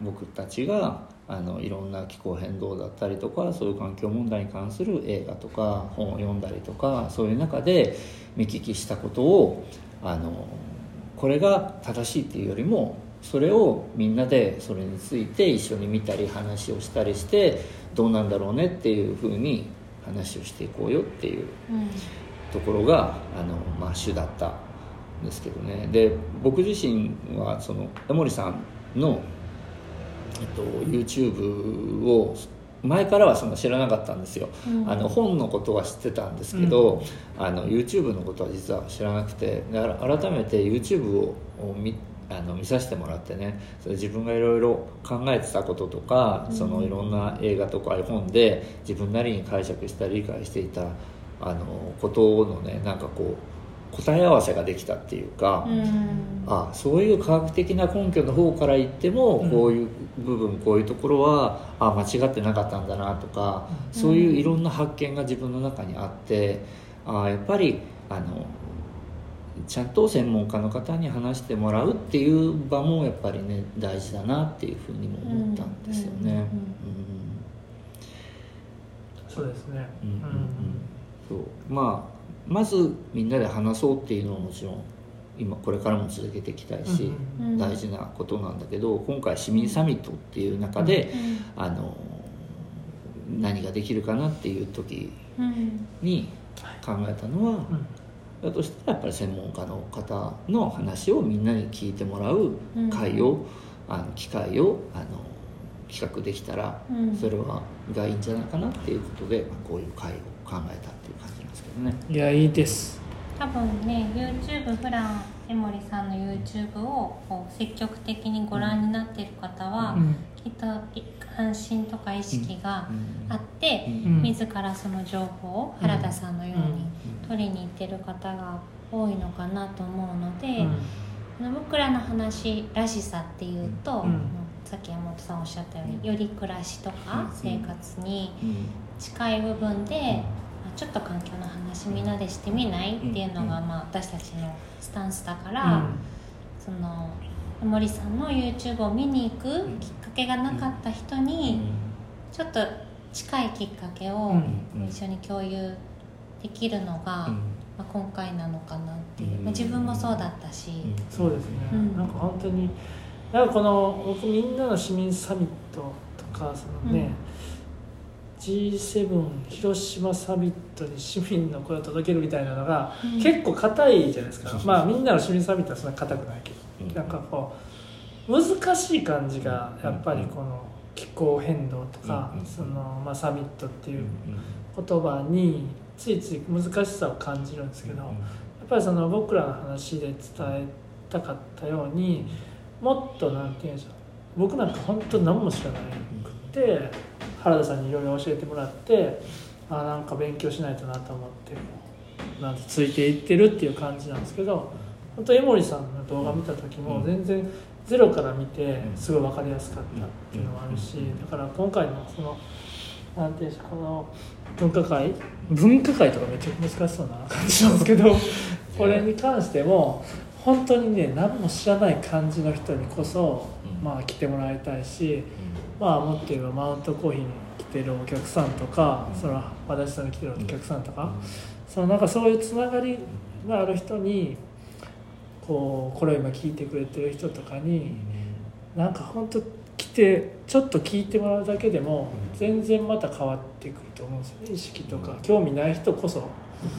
[0.00, 7.96] 僕たちがあのいろんな気候変動だったりとかそういう環境問題に関する映画とか本を読んだりとかそういう中で
[8.36, 9.64] 見聞きしたことを
[10.02, 10.46] あの
[11.16, 17.60] これが正しいっていうよりもそれをみんなでそれについて一緒に見たり話をしたりして
[17.94, 19.68] どうなんだろうねっていうふうに
[20.04, 21.90] 話をしていこうよっていううん
[22.52, 24.52] ところがあの、まあ、主だった
[25.22, 25.88] んですけどね。
[25.90, 28.52] で僕自身はその江森さ
[28.94, 29.22] んの、
[30.40, 32.36] えっと、YouTube を
[32.82, 34.90] 前からはその知らなかったんですよ、うん。
[34.90, 37.02] あの本のことは知ってたんですけど、
[37.38, 41.94] あの YouTube のことは実は知らなくて改めて YouTube をを見
[42.38, 50.86] あの見させてもらってねそれ自分がいろいろ考えてたこととか、そのいろんな映画とか絵本で自分なりに解釈したり理解していた
[51.40, 53.52] あのことのねなんかこう
[53.92, 56.44] 答え合わせができたっていうか、うん。
[56.46, 59.50] あそういう科学的な根拠の方から言っても、うん。
[59.50, 64.00] こういう部分こういうところはあ間違ってなかったんだなとか、うん。
[64.00, 66.60] そういういろんな発見が自分の中にあって
[67.06, 68.46] あやっぱりあの
[69.66, 76.46] ちゃんと専門家の方に話してもらうっていう場もやっぱりね大事だなっていうふうにも思ったんですよね。
[79.28, 79.88] そうですね。
[80.02, 80.20] うんうんうん。
[81.28, 81.38] そう。
[81.68, 82.12] まあ
[82.46, 84.82] まずみんなで話そうっていうのはもちろん
[85.38, 87.58] 今これからも続けていきたいし、うんうん。
[87.58, 91.12] 大事なことなんだけど今回市民サミットっていう中で、
[91.56, 91.96] あの
[93.40, 95.86] 何ができるかなっていう時うん。
[96.02, 96.28] に
[96.84, 97.86] 考えたのは、うん
[98.42, 102.56] だとしたらやっぱり専門家の方の話をみんなに聞いてもらう
[102.90, 103.46] 会を、
[103.88, 105.22] あの機会をあの
[105.88, 107.62] 企画できたら、うんそれは
[107.94, 111.94] がいいんじゃないかなっていうことで、まあ、こういう会を考えたっていう感じなんですけどね。
[112.08, 113.00] いやいいです。
[113.42, 120.16] 多分ね YouTube 普段江森さんの YouTube をこう積極的にご覧になっている方は、うん。
[120.36, 120.66] きっと
[121.36, 122.88] 関心とか意識が
[123.28, 124.22] あって、ん。
[124.22, 127.28] 自らその情報を原田さんのようにうん。
[127.28, 128.60] 取りに行ってる方が
[128.92, 130.64] 多いのかなと思うので、
[131.40, 131.54] うん。
[131.54, 134.30] 僕らの話らしさっていうと、うん。
[134.64, 137.30] さっき山本さんおっしゃったようにより暮らしとかうん。
[137.34, 138.56] 生活にうん。
[139.00, 140.41] 近い部分で、まあ
[140.76, 145.84] ちょっと環境の話みんなでしてみないっていうのが、まあ、私たちのスタンスだから、
[146.58, 147.10] その
[147.62, 151.60] 森さんの YouTube を見に行くきっかけがなかった人に、
[152.32, 152.60] ちょっと
[153.12, 155.74] 近いきっかけをうん一緒に共有
[156.42, 157.34] できるのが、うん。
[157.78, 159.44] まあ、今回なのかなっていう、うん。
[159.44, 160.70] まあ、自分もそうだったし、
[161.08, 161.96] そうですね、うん。
[161.96, 162.68] なんか本当に
[163.32, 167.10] なんかこの僕みんなの市民サミットとかそのね、
[168.42, 173.22] G7 広島サミットに市民の声を届けるみたいなのが、うん。
[173.22, 176.94] 結構硬いじゃないですか、まあみんなの市民サミットはそんな硬くないけど、うん。
[176.94, 177.54] なんかこ
[178.28, 184.06] う難しい感じがやっぱりこの気候変動とか、うんそのまあ、サミットってうんいう
[184.76, 190.64] 言葉についつい難しさを感じるんですけど、やっぱりその僕らの話で伝え
[191.08, 192.26] たかったように
[192.80, 193.92] もっとなんていうんでしょう。
[194.34, 195.78] 僕なんか本当何も知らな
[196.52, 196.90] くて
[197.42, 199.20] 原田さんにいろいろ教えてもらって
[199.70, 204.72] あなんか勉強しないとなと思ってなんてついていってるっていう感じなんですけど
[205.16, 207.48] 本当江森さんの動画見た時も全然
[207.86, 212.38] ゼロから見てすごい分かりやすかったっていうのもあるしだから今回のその
[213.16, 214.14] なんていうんでしょうこの
[214.56, 215.12] 文化会？
[215.50, 218.16] 文化会とかめっちゃ難しそうな感じなんですけど
[218.78, 220.04] これに関しても
[220.44, 223.84] 本当にね何も知らない感じの人にこそ、うん。
[223.84, 225.24] まあ来てもらいたいし
[225.80, 227.26] まあもっと言えばマウントコーヒーに
[227.58, 229.20] 来てるお客さんとか、うん。
[229.20, 231.12] その私さんに来てるお客さんとか、
[231.68, 232.98] そのなんかそういうつながり
[233.48, 234.36] がある人に
[235.46, 237.96] こうこれを今聞いてくれてる人とかに
[238.76, 239.42] なんか本当
[239.76, 245.16] 来てちょっと聞いてもらうだけでも全然また変わってくると思うんですよね意識とか。
[245.22, 246.28] 興味ない人こそ、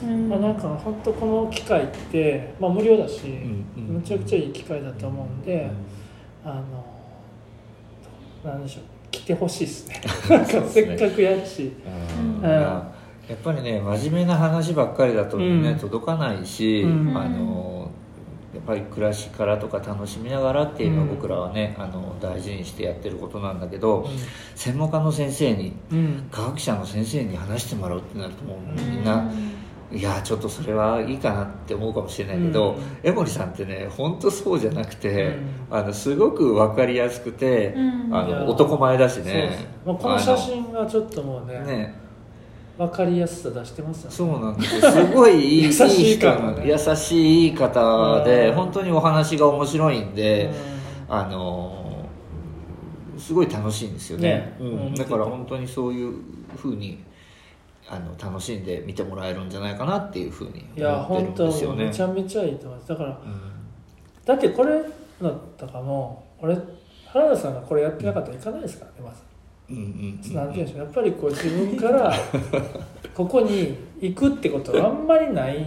[0.03, 0.29] うん。
[0.29, 3.65] まあ、なんか本当この機会って、まあ、無料だし、ん。
[3.77, 3.83] うん。
[3.95, 5.69] むちゃくちゃいい機会だと思うんで、
[6.45, 6.92] あの
[8.43, 8.83] なんでしょう。
[9.11, 10.01] 来てほしいですね。
[10.29, 11.71] なんかせっかくやるし。
[13.29, 15.79] やっぱりね真面目な話ばっかりだとね、うん。
[15.79, 17.17] 届かないし、うん。
[17.17, 17.89] あの
[18.53, 24.07] やっぱり暮らしからとか楽しみながらっていうの僕らはね、あの大事にしてやってることなんだけど、
[24.55, 26.27] 専門家の先生にうん。
[26.29, 29.03] 科学者の先生に話してもらうってなるともううんみん。
[29.03, 29.25] な、
[29.93, 32.81] いやちょっとそれはいいかなって思うかもしれないけど、うん。
[33.03, 35.27] 江森さんってね本当そうじゃなくて、
[35.69, 35.77] うん。
[35.77, 38.15] あのすごく分かりやすくて、うん。
[38.15, 39.51] あの男前だしね。
[39.85, 42.03] まあ、この写真がちょっともうねね。
[42.75, 44.15] 分かりやすさ出してますよね。
[44.15, 44.91] そうなんですよ。
[44.91, 48.55] すごいいい優しい人方ね優しい方でうん。
[48.55, 50.49] 本当にお話が面白いんで、
[51.07, 51.15] うん。
[51.15, 52.07] あの
[53.19, 54.57] すごい楽しいんですよね。
[54.59, 54.93] ね。
[54.97, 56.15] だから本当にそういう
[56.57, 57.03] ふうに
[57.89, 61.85] あの楽しんで見てもらえるんじゃないかなっていうふうにいや思ってる本当んですよね。
[61.85, 62.89] めちゃめちゃいいと思います。
[62.89, 63.41] だからうん。
[64.25, 64.81] だってこれ
[65.21, 66.57] のとかも俺
[67.07, 69.21] 原田さんがこれやってなかったらいかないですからねまず。
[69.69, 70.85] うんうんうんなんていうんでしょう。
[70.85, 72.13] やっぱりこう自分から
[73.13, 75.65] ここに行くってことはあんまりない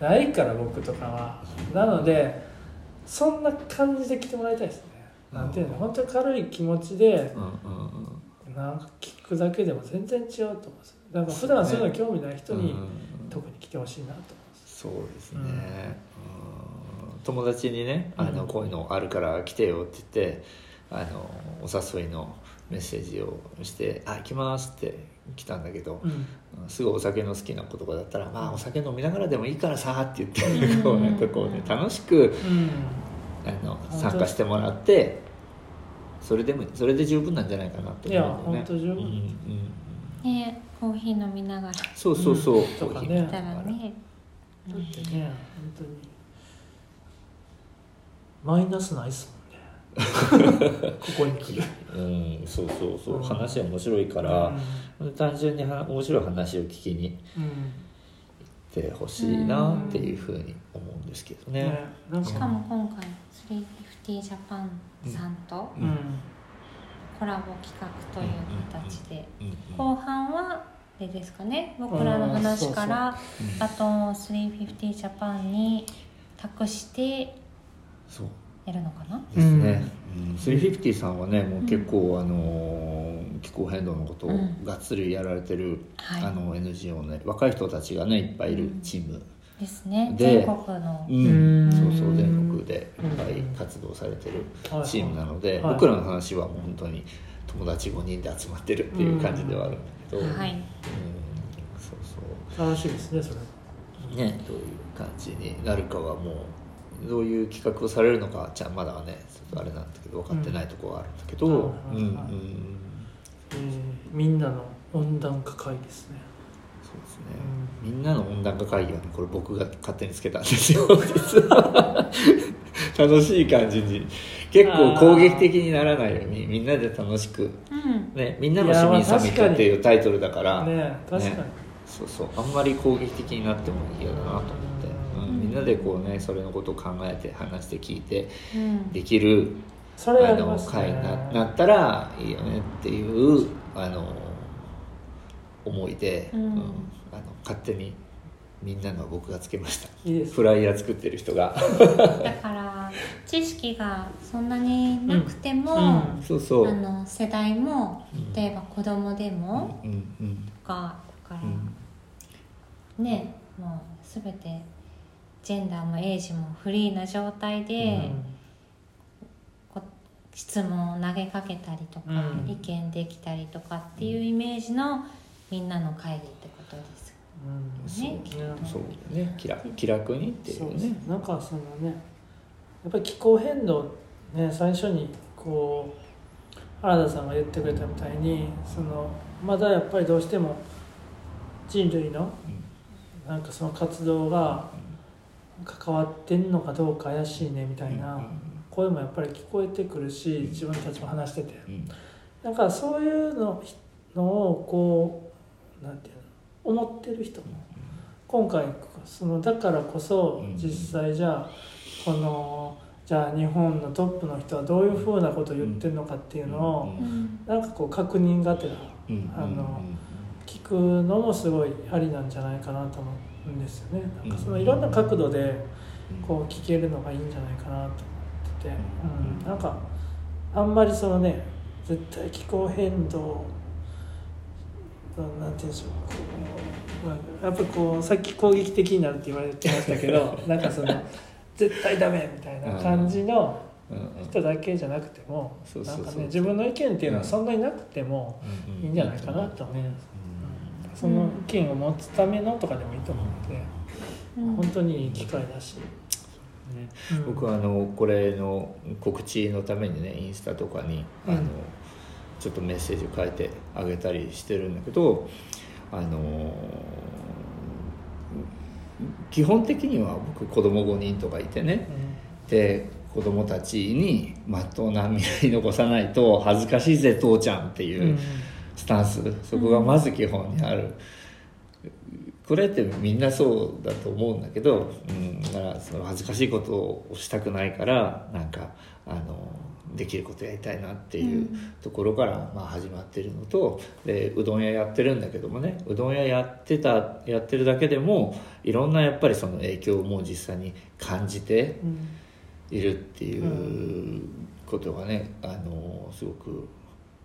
[0.00, 1.44] ないから僕とかは。
[1.72, 2.42] なので
[3.06, 4.90] そんな感じで来てもらいたいですね。
[5.32, 7.50] なんていうの本当に軽い気持ちでうんうん
[8.46, 8.54] うん。
[8.54, 12.88] なんか聞くだけでも全然違うと思うんですなんか普段そういうの興味ない人にうん。
[13.30, 14.34] 特に来てほしいなと
[14.66, 17.20] そうですね、うん。
[17.24, 20.44] 友達にねあの、うんこういうのあるから来てよって言って
[20.90, 21.30] あの
[21.62, 22.36] お誘いの
[22.68, 24.98] メッセージをして「あ行きます」って
[25.36, 26.26] 来たんだけど、うん。
[26.68, 30.82] すぐお酒の好きな子とかだったら「まあお酒飲みながらでもいいからさ」って言って、うん。
[30.82, 32.70] こうなんかこうね楽しくうん。
[33.46, 33.96] あの当。
[33.96, 35.20] 参加してもらって
[36.20, 38.58] それでもそれで十分なんじゃないかなって思うんだよね。
[38.58, 38.96] いや本当十分。
[38.96, 39.81] うんうん
[40.22, 41.74] ねコーヒー飲みながら。
[41.94, 42.66] そうそうそう、うん。
[42.74, 43.06] とかね。
[43.06, 43.94] コーヒー来たらね。
[44.68, 46.12] だってね本当に。
[48.44, 50.92] マイナスないっすもんね。
[50.98, 51.62] ここに来る。
[51.94, 53.22] うん、そうそうそう、うん。
[53.22, 54.52] 話面白いから、
[55.16, 57.48] 単純には面白い話を聞きにうん、行
[58.80, 61.78] ってほしいなっていうふうに思うんですけどね。
[62.24, 63.06] しかも今回
[63.48, 64.70] 350ジャパン
[65.06, 65.96] さんとうんうん
[67.22, 68.28] コラボ企画という
[68.72, 69.24] 形で。
[69.78, 70.64] 後半はあ
[70.98, 71.76] れですかね。
[71.78, 73.16] 僕らの話から
[73.56, 75.86] うんあと350ジャパンに
[76.36, 77.32] 託して
[78.08, 78.26] そう。
[78.66, 79.22] やるのかな？
[79.32, 79.84] ですね、
[80.16, 84.64] うん、350さんはねもう結構、あの気候変動のことをうん。
[84.64, 86.24] がっつりやられてる、はい。
[86.24, 89.22] あの NGO ね若い人たちがねいっぱいいるチーム、
[89.62, 90.14] ですね。
[90.18, 91.06] で全国の。
[91.08, 91.14] うん。
[91.14, 91.72] うん。
[91.72, 92.82] そうそう全国でいっ
[93.16, 94.88] ぱい活動されてるはい。
[94.88, 95.74] チームなので、はい。
[95.74, 97.04] 僕らの話はもう本当に
[97.46, 100.50] 友達5人で集まってるっていう感じではあるんだけど、はい。
[100.52, 100.58] うん。
[101.80, 101.98] そう
[102.56, 103.36] そ楽しいですねそれ。
[103.36, 104.64] うねどういう
[104.96, 106.44] 感じになるかはも
[107.04, 112.18] うどういう企画をされるのかじゃあまだはねちょっとあれなんだけど分かってないところはあるんだけど、ううんうん。
[113.52, 116.16] えーみんなの温暖化会ですね。
[116.18, 116.31] そう
[116.98, 117.24] ですね、
[117.82, 120.86] みんなの温暖化会議はねこれ僕が勝手につけたんですよ。
[120.88, 122.10] 実 は
[122.98, 124.06] 楽しい感じに。
[124.50, 128.12] 結構攻撃的にならないようにみんなで楽しくうん。
[128.14, 131.44] ね、みんなの市民サミットっていうタイトルだから、ね確かに、ね。
[131.86, 132.28] そうそう。
[132.36, 134.52] あんまり攻撃的になっても嫌だなと思って、
[135.16, 135.28] うん。
[135.28, 135.40] うん。
[135.40, 138.92] みんなでこうねそれのことを考えて話して聞いてうん。
[138.92, 139.52] できる
[139.96, 144.12] それやあの会にななったらいいよねっていうあの
[145.64, 146.52] 思いで、うん。
[147.12, 147.94] あの勝手に
[148.62, 149.88] みんなのは僕がつけました。
[150.34, 151.54] フライヤー作ってる人が。
[152.22, 152.92] だから
[153.26, 156.16] 知識がそんなになくても、うん。
[156.16, 156.22] うん。
[156.22, 156.68] そうそう。
[156.68, 158.32] あの世代もうん。
[158.32, 159.90] 例えば子供でもうん。
[159.90, 159.94] う
[160.24, 160.36] ん。
[160.62, 161.40] とかだから、
[162.98, 163.04] うん。
[163.04, 164.62] ねもう全て
[165.42, 168.10] ジェンダーもエイジもフリーな状態で、
[169.74, 169.82] こ
[170.32, 172.48] 質問を投げかけたりとか、うん。
[172.48, 175.04] 意見できたりとかっていうイメージの
[175.52, 177.86] みんなの会議ってことですうん。
[177.86, 178.70] そうね。
[178.72, 179.34] そうね。
[179.36, 180.74] 気楽気楽にっていそうう。
[180.74, 181.94] ねなんかそのね
[182.82, 183.94] やっぱり気候変動
[184.34, 185.94] ね最初にこ
[186.56, 189.10] う原田さんが言ってくれたみたいにその
[189.44, 190.56] まだやっぱりどうしても
[191.68, 192.30] 人類の
[193.28, 194.70] なんかその活動が
[195.66, 198.24] 関わってんのかどうか怪しいねみたいな
[198.70, 201.62] 声もやっぱり聞こえてくるし自分たちも話してて。
[201.68, 201.88] うん。
[202.42, 203.62] なんかそういうの
[204.16, 205.31] のをこう
[205.82, 206.82] なんていうの？
[206.82, 207.46] 思ってる人も。
[208.26, 208.64] 今回
[209.04, 210.56] そのだからこそうん。
[210.56, 211.50] 実際じゃあ
[212.04, 217.40] このじゃあ日本のトップの人はどういうふうなことを言ってるのかっていうのをうん。
[217.46, 218.74] なんかこう確認がてら
[219.10, 219.30] うん。
[219.36, 219.82] あの
[220.46, 223.10] 聞くのもすごいありなんじゃないかなと思
[223.46, 224.02] うんですよね。
[224.24, 225.64] なんかそのいろんな角度で
[226.26, 227.92] こう聞けるのがいいんじゃないかなと思っ
[228.60, 228.76] てて、
[229.40, 229.78] うん、なんか
[230.54, 231.42] あんまりそのね
[231.86, 233.44] 絶対気候変動
[235.16, 236.22] なんて言うんでしょうこ
[237.04, 241.02] うまあやっぱこうさっき攻撃的になるって言われてましたけどなんかその
[241.56, 243.60] 絶対ダメみたいな感じの
[244.22, 248.40] 人だけじゃなくてもそうそうそうなんかね自分の意見っていうのはそんなになくても
[248.82, 250.12] いいんじゃないかなと思います。
[250.94, 253.62] その意見を持つためのとかでもいいと思うので、
[254.36, 254.56] うん。
[254.56, 255.82] 本当にいい機会だし、ね
[257.12, 257.26] うん。
[257.34, 261.46] 僕はあのこれの告知のためにねインスタとかにあの、うん
[262.42, 265.28] ちょっとメッセージを書いてあげたりしてるんだけど
[265.90, 266.54] あの
[269.30, 271.86] 基本的には僕子供5人とかいてね
[272.48, 278.18] で子供たちにまっとうな未来残さないと恥ずかしいぜ父ちゃんっていううん。
[278.76, 279.20] スタンス。
[279.44, 280.94] そこがまず基本にある。
[282.46, 288.70] これってみんなそうだと思うんだけど、うん、だからその恥ずかしいことをしたくないからなんか
[289.06, 289.48] あの
[289.96, 291.48] できることやりたいなっていう
[291.82, 302.08] ところから、まあ、始まってるのとでうどん屋やってるんだけどもねうどん屋やってたやってるだけでもいろんなやっぱりその影響をもう実際に感じてうん。
[302.72, 304.22] いるっていう
[304.64, 306.68] ことがねあのすごく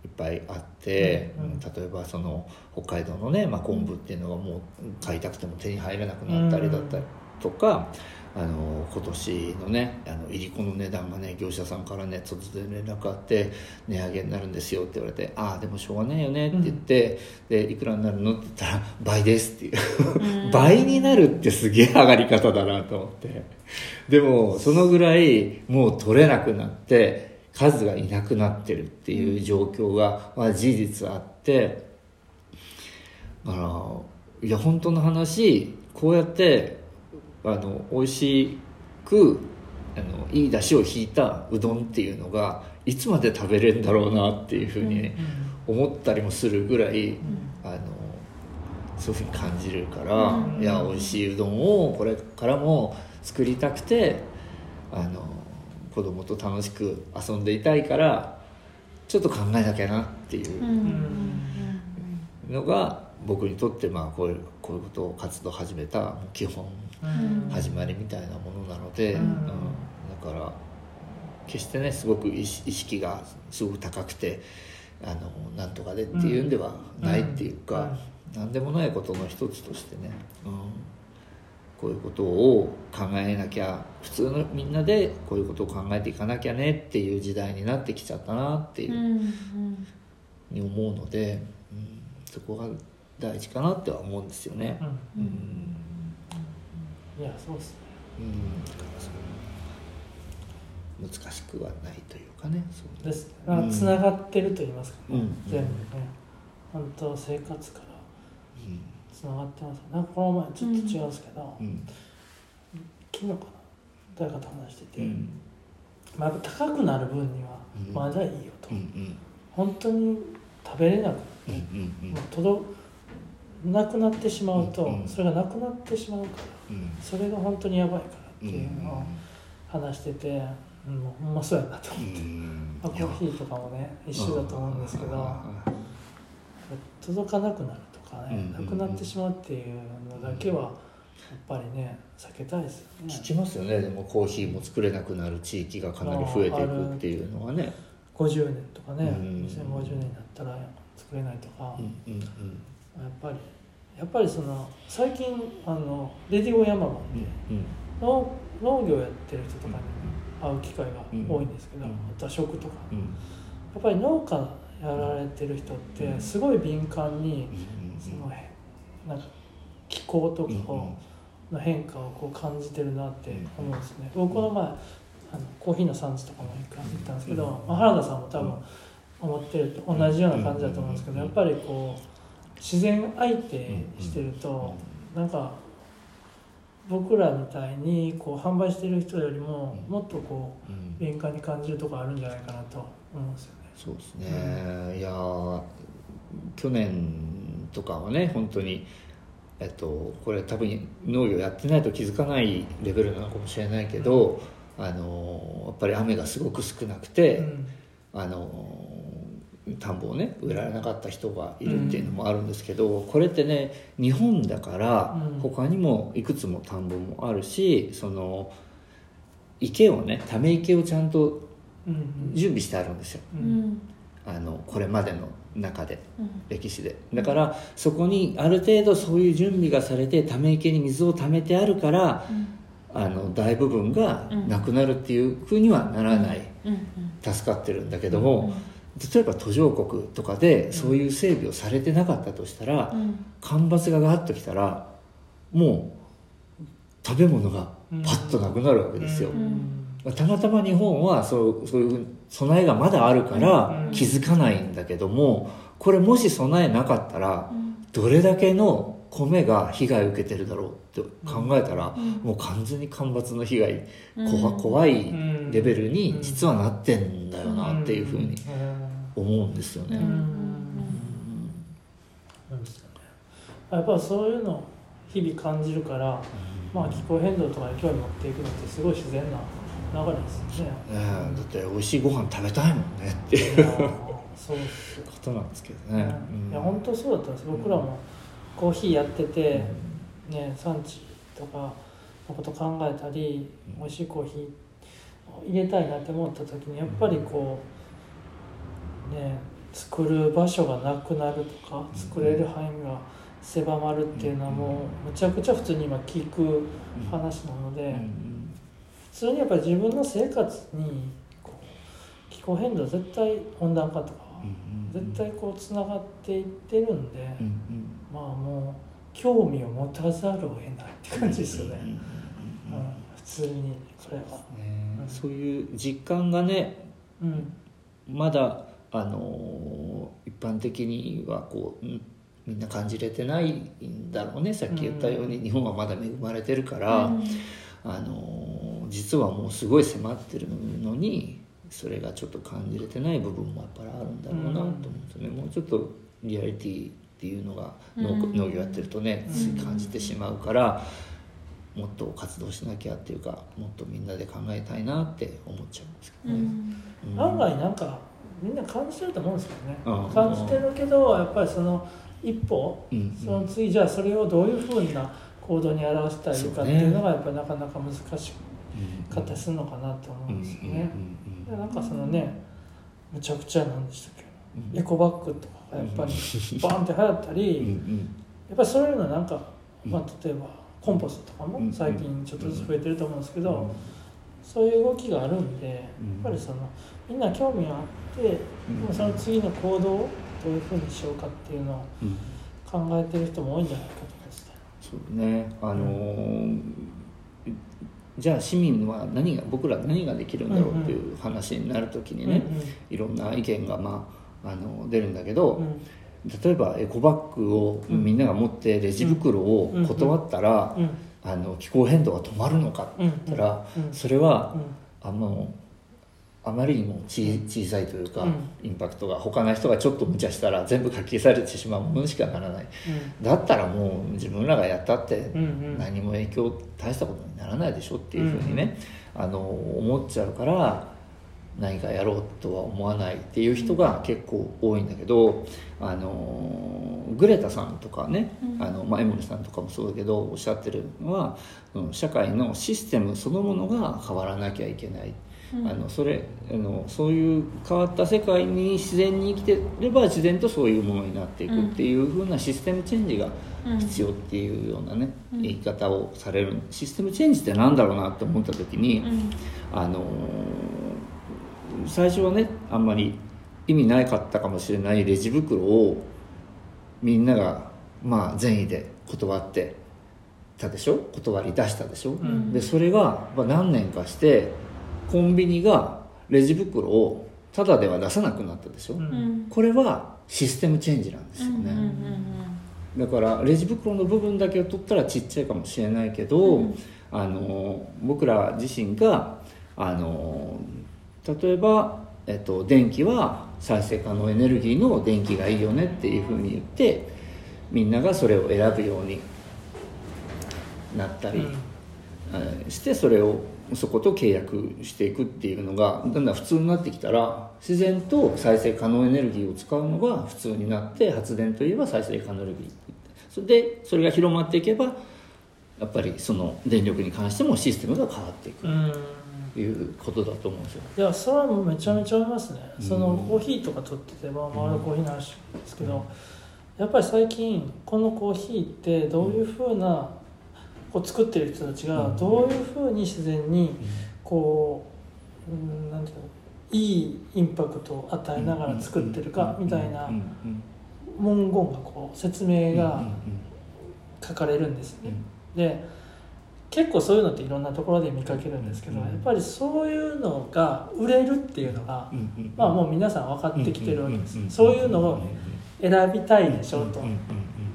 [0.04, 1.46] いっぱいあって、うん。
[1.46, 1.60] うん。
[1.60, 7.04] 例えばその北海道のね、まあ、昆布っていうのがもう買いたくても手に入らなくなったりだったり
[7.40, 7.88] とか、
[8.36, 13.52] あの今年のねあのいりこの値段がね業者さんからね突然連絡あって
[13.88, 20.46] 値上げになるんですよって言われて「ああでもしょうがないよね」って言って「でいくらになるの?」って言ったら「倍です」っていう。
[20.46, 20.52] うん。
[20.52, 23.44] 倍になるってすげえ上がり方だなと思って。
[24.10, 31.88] でもそのぐらいもう取れなくなって数がいなくなってるっていう状況が、まあ、事実あって
[33.46, 33.58] だか
[34.42, 36.77] らいや本当の話こうやって
[37.48, 38.58] あの美味し
[39.06, 39.40] く
[39.96, 45.16] あのいい出汁を引いたうどんっていうのがいつまで食べれるんだろうなっていうふうにね、
[45.66, 47.18] 思ったりもするぐらい、
[47.64, 47.80] あの
[48.98, 54.20] そういうふうに感じるから、うんいや美味しいうどんをこれからも作りたくて
[54.92, 55.28] あの
[55.94, 58.40] 子供と楽しく遊んでいたいから
[59.08, 60.62] ちょっと考えなきゃなっていう
[62.50, 66.66] のが僕にとってまあこういうこういうことを活動を始めた基本
[67.04, 67.50] うん。
[67.52, 69.22] 始まりみたいなものなので、うん。
[69.22, 69.28] うん。
[69.28, 70.52] だから
[71.46, 74.42] 決してねすごく意識がすごく高くて
[75.04, 77.98] あのなんとかでっていうんではないっていうか、
[78.34, 80.12] なんでもないことの一つとしてね、
[80.46, 80.52] うん、
[81.80, 89.22] こういうことを考えなきゃ普通のみんなでこういうことを考えていかなきゃねっていう時代になってきちゃったなっていう
[90.52, 92.68] に思うので、うん、そこが
[93.20, 94.78] 大事かなっては思うんですよね。
[95.16, 95.24] うん。
[95.24, 95.76] うん。
[97.20, 97.78] いやそうっすね。
[101.00, 103.12] うん、難しくはないというかねそうね。
[103.12, 103.28] です。
[103.48, 105.44] ねつながってると言いますかね、うん。
[105.48, 105.70] 全部ね。
[106.74, 107.86] 本当生活から
[108.66, 108.80] うん
[109.12, 111.88] つながってますなんかこの前ちょっと違うんですけど、うん。
[113.16, 113.40] 昨日かな。
[114.20, 115.30] 誰かと話してて、うん。
[116.18, 117.94] まあ、高くなる分にはうん。
[117.94, 119.18] まだいいよと、うん
[119.56, 120.18] 本当に
[120.64, 121.16] 食べれなく
[121.48, 121.56] うん
[122.04, 122.64] うんもう届
[123.66, 125.08] なくなってしまうと、うん。
[125.08, 126.28] それがなくなってしまうか
[126.70, 126.92] らうん。
[127.02, 129.04] それが本当にやばいからっていうのを
[129.68, 130.42] 話してて、
[130.88, 132.80] うん、もうほんまそうやなとう思って、ん。
[132.82, 135.36] まあ、コーヒーとかもね一緒だと思うんですけど
[137.02, 138.66] 届かなくなるとかかね、うん。
[138.66, 139.80] なくなってしまうっていう
[140.10, 140.72] のだけはやっ
[141.48, 143.14] ぱりね避けたいですよね。
[143.14, 143.82] 聞きますよね。
[143.82, 147.74] でもコーヒーも作れなくなる地域がかなり増えていくっていうのはね。
[148.16, 149.46] 50年とかね、うん。
[149.46, 150.58] 2050年になったら
[150.96, 152.62] 作れないとか、うんうん
[152.98, 153.36] やっぱり
[153.98, 155.26] やっぱりその最近
[155.66, 157.66] あのレディオヤママンうんでうん。
[158.02, 158.32] 農
[158.62, 159.74] 農業やってる人とかに
[160.42, 161.92] 会う機会が多いんですけど、うん。
[161.92, 162.74] あとは食とか。
[162.92, 164.36] やっぱり農家
[164.82, 167.48] やられてる人ってすごい敏感に
[168.00, 168.50] そのへ
[169.08, 169.26] なんか
[169.90, 170.94] 気候とかを
[171.52, 174.12] の変化をこう感じてるなって思うんですね。
[174.14, 174.68] 僕この前あ
[175.38, 178.54] のコーヒーの産地とかも行ったんですけど、まあ、原田さんも多分
[179.20, 182.17] 思ってると同じような感じだと思うんですけどやっぱりこう
[182.58, 184.76] 自然相手してると
[185.16, 185.52] なんか
[186.90, 190.98] 僕らみたいにこう販売してる人よりももっとこううん。
[190.98, 192.80] 敏感に感じるとこあるんじゃないかなと
[193.14, 193.70] 思うんですよね。
[193.76, 195.62] そうですね、いやー
[196.56, 198.88] 去年とかはね本当に
[199.60, 204.42] えっとこれ多分農業やってないと気づかないレベルなのかもしれないけど、
[204.80, 207.68] あのやっぱり雨がすごく少なくて、うん。
[208.14, 208.97] あの
[209.76, 215.40] 田んぼをね植えられなかった人がいるっていうのもあるんですけど、これってね日本だからうん。
[215.40, 218.52] 他にもいくつも田んぼもあるしその
[219.60, 221.48] 池をねため池をちゃんと
[221.88, 223.22] うん準備してあるんですよ。
[223.36, 223.60] ううん。
[223.62, 223.82] ん
[224.26, 226.30] あのこれまでの中でうん。
[226.50, 226.96] 歴史で。
[227.14, 232.26] だからそこにある程度そういう準備がされてため池に水をためてあるから
[232.94, 236.74] あの大部分がなくなるっていうふうにはならない、うん。
[236.74, 237.34] うん。
[237.34, 238.54] 助かってるんだけども、
[239.14, 243.26] 例えば途上国とかでそういう整備をされてなかったとしたら、うん。
[243.42, 244.88] 干ばつがガーッときたら
[245.52, 245.96] も
[246.60, 246.64] う
[247.06, 247.70] 食べ物が
[248.04, 249.96] パッとなくなるわけですよ、うん。
[250.04, 253.92] まあたまたま日本はそうそういう備えがまだあるからうん。
[253.92, 257.88] 気づかないんだけどもこれもし備えなかったらうん。
[257.92, 262.12] どれだけの米が被害を受けてるだろうって考えたらうん。
[262.24, 263.84] もう完全に干ばつの被害
[264.18, 264.42] うん。
[264.42, 265.52] 怖怖いうん。
[265.52, 268.36] レベルに実はなってんだよなっていうふうに
[269.16, 270.00] 思うんですよね。
[273.70, 274.64] やっぱりそういうのを
[275.10, 276.22] 日々感じるから、
[276.74, 279.40] まあ、気候変動とかに興味持っていくのってすごい自然な
[279.94, 280.72] 流れですよね。
[280.72, 281.36] ねえ。
[281.36, 284.22] だって美味しいご飯食べたいもんねっていいうこ
[285.22, 286.16] となんですけどね。
[286.32, 286.52] うん。
[286.52, 287.46] いや本当そうだったんです。
[287.48, 287.98] 僕らも
[288.58, 289.64] コーヒーやってて、
[290.30, 291.02] ね、産地
[291.36, 291.74] とか
[292.28, 293.50] のこと考えたり
[293.80, 297.60] 美味しいコーヒーを入れたいなって思った時にやっぱりこ
[299.12, 299.40] うね
[299.72, 303.00] 作る場所がなくなるとか作れる範囲が
[303.42, 306.68] 狭まるっていうのはもうむちゃくちゃ普通に今聞く
[307.10, 307.84] 話なので。
[307.84, 308.38] うん。
[309.18, 311.10] 普通にやっぱり自分の生活に
[311.42, 314.44] こう気候変動絶対温暖化とか
[314.94, 317.36] 絶対こうつながっていってるんで、
[318.14, 318.82] まあもう
[319.14, 322.00] 興味を持たざるを得ないって感じですよね、うんうんうん
[323.16, 324.24] 普通にこれは。
[324.58, 324.98] ね。
[325.02, 325.08] うん。
[325.08, 326.78] そういう実感がね
[327.22, 327.52] うん。
[328.08, 332.02] まだあのー一般的にはこううん
[332.46, 334.54] みんな感じれてないんだろうね。
[334.54, 337.24] さっき言ったように日本はまだ恵まれてるから、うん。
[337.84, 340.48] あのー実はもうすごい迫ってる
[340.82, 345.92] のにそれがちょっと感じれてない部分もやっぱりあるんだろうなと思うんですよね、もうちょっと
[346.24, 348.36] リアリティっていうのが農,、うん。
[348.36, 350.84] 農業やってるとねつい感じてしまうから、
[351.76, 356.44] もっと活動しなきゃっていうかもっとみんなで考えたいなって思っちゃうんですけうどね。
[356.44, 356.84] ん。
[357.14, 357.20] うん。
[357.20, 358.00] 案外なんか
[358.42, 361.88] みんな感じてると思うんですけどね、うん感じてるけどやっぱりその
[362.22, 365.12] 一歩、うんその次じゃあそれをどういうふうな
[365.42, 368.02] 行動に表したらいいかっていうのがやっぱりなかなか難し
[369.10, 370.90] かったりするのかなと思うんですよね。
[371.50, 372.42] でなんかそのね
[373.12, 374.14] むちゃくちゃなんでしたっ
[374.74, 374.80] け？
[374.80, 375.54] エコバッグとか。
[375.54, 376.14] がやっぱり
[376.62, 377.98] バンって流行ったり、うんうん。
[378.50, 379.42] やっぱりそういうのなんか、
[379.86, 379.92] うん。
[379.92, 380.46] まあ、例えば
[380.82, 383.70] コンポストとかうんも最近ちょっとずつ増えてると思うんですけど、うん。
[384.44, 386.58] そういう動きがあるんでやっうんぱりその
[387.10, 387.84] みんな興味があっ
[388.16, 388.38] て、で
[388.88, 390.10] もその次の行動を
[390.44, 392.18] どういうふうにしようかっていうのをうん。
[392.70, 394.54] 考えてる人も多いんじゃないかと思いますね。
[394.82, 395.56] そうね。
[395.62, 396.62] あのー
[398.20, 402.42] じゃあ市民は何が僕ら何ができるんだろうっていう話になる時にね、
[402.90, 404.08] いろんな意見が、ま
[404.46, 405.62] あ、あの出るんだけど、
[406.44, 410.90] 例えばエコバッグをみんなが持ってレジ袋を断ったら、うん。
[411.24, 413.94] あの気候変動が止まるのかってうん言ったら、うん。
[413.94, 415.10] それはうん。
[415.10, 415.54] あの
[416.44, 418.34] あまりにもち小さいというか、うん。
[418.64, 422.68] インパクトが他の人がちょっと無茶したら全部書き消されてしまうものにしかならない。
[423.22, 425.32] だったらもう自分らがやったって
[425.78, 428.78] 何も影響大したことにならないでしょっていうふうにね、
[429.14, 430.97] あの思っちゃうから
[431.60, 435.46] 何かやろうとは思わないっていう人が結構多いんだけど、
[435.80, 438.64] あのグレタさんとかね、うん。
[438.64, 441.38] あのまあ、エモリさんとかもそうだけどおっしゃってるのは、
[441.74, 445.14] うん社会のシステムそのものが変わらなきゃいけない、
[445.54, 445.68] うん。
[445.68, 453.30] あのそれあのそういう変わった世界に自然に生きてれば自然とそういうものになっていくっていう風なシステムチェンジが
[453.80, 455.42] 必要っていうようなね、うん。
[455.42, 456.56] 言い方をされる。
[456.70, 459.32] システムチェンジって何だろうなって思った時に、うん。
[459.74, 460.04] あの
[461.86, 463.18] 最初はねあんまり
[463.68, 466.02] 意味なかったかもしれないレジ袋を
[467.02, 467.70] みんなが
[468.04, 469.76] まあ善意で断って
[470.58, 470.98] たでしょ？
[471.14, 472.52] 断り出したでしょ、ん。
[472.52, 474.52] でそれがまあ何年かして
[475.12, 479.02] コンビニがレジ袋をタダでは出さなくなったでしょ、うん。
[479.02, 482.24] うんこれはシステムチェンジなんですよね、うんうん
[482.98, 486.76] だからレジ袋の部分だけを取ったらちっちゃいかもしれないけど、うん。
[487.12, 489.38] あの僕ら自身が
[489.76, 490.60] あの
[491.28, 497.08] 例えば、えっと、電気は再生可能エネルギーの電気がいいよねっていうふうに言って
[497.72, 499.20] みんながそれを選ぶように
[500.96, 503.42] なったり、えーしてそれを
[503.74, 512.72] そこと契約していくっていうのがだんだん普通になってきたら自然と再生可能エネルギーを使うのが普通になって発電といえば再生可能エネルギー
[513.30, 514.86] それでそれが広まっていけば
[515.80, 518.68] やっぱりその電力に関してもシステムが変わっていく。
[518.68, 518.92] うん。
[518.92, 519.00] と
[519.62, 520.82] いうことだと思うんですよ。
[520.98, 522.86] いやそれはめちゃめちゃありますね、うん。
[522.86, 525.36] そのコーヒーとか取ってて、まあ、まあ俺コーヒーの話で
[525.66, 526.06] すけど、
[526.78, 530.10] やっぱり最近このコーヒーってどういうふうな、
[530.92, 533.76] こう作ってる人たちがどういうふうに自然に
[534.24, 534.86] こ
[535.50, 536.24] う、うん、なんていうの
[536.72, 540.64] いいインパクトを与えながら作ってるかみたいなうん。
[541.20, 543.04] 文言がこう説明が
[544.24, 545.12] 書かれるんですね。
[545.56, 545.84] で
[546.70, 549.08] 結構そういうのっていろんなところで見かけるんですけど、うん。
[549.08, 555.22] やっぱりそういうのが売れるっていうのが、うんうんまあもう皆さん分かってきてるわけです、そういうのを
[555.82, 557.02] 選びたいでしょうと、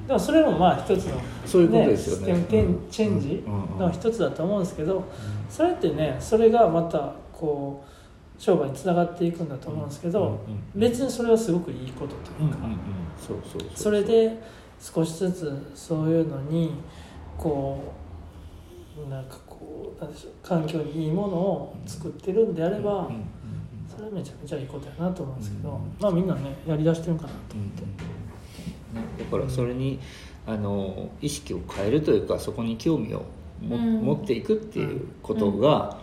[0.06, 2.44] でもそれもまあ一つの、そういうことですよね。
[2.90, 3.44] チェンジ
[3.78, 5.04] の一つだと思うんですけど
[5.48, 10.40] それってねそれがまたこう商売につながっていくんだと思うんですけど、
[10.74, 12.58] 別にそれはすごくいいことというか、
[13.74, 14.36] それで
[14.80, 16.72] 少しずつそういうのに
[17.38, 18.01] こう
[19.08, 23.24] なんかこうなんでしょう環境にいいものを作ってるんであれば、うんうんうん
[23.92, 27.82] それはめちゃめちゃいいことやなと思うんですけど、うんまあみんなねやりだしてるんかなと思って、
[29.22, 30.00] だからそれに
[30.46, 33.26] あの意識を変えるというかそこに興味を
[33.62, 34.02] も、うん。
[34.02, 35.98] 持っていくっていうことが、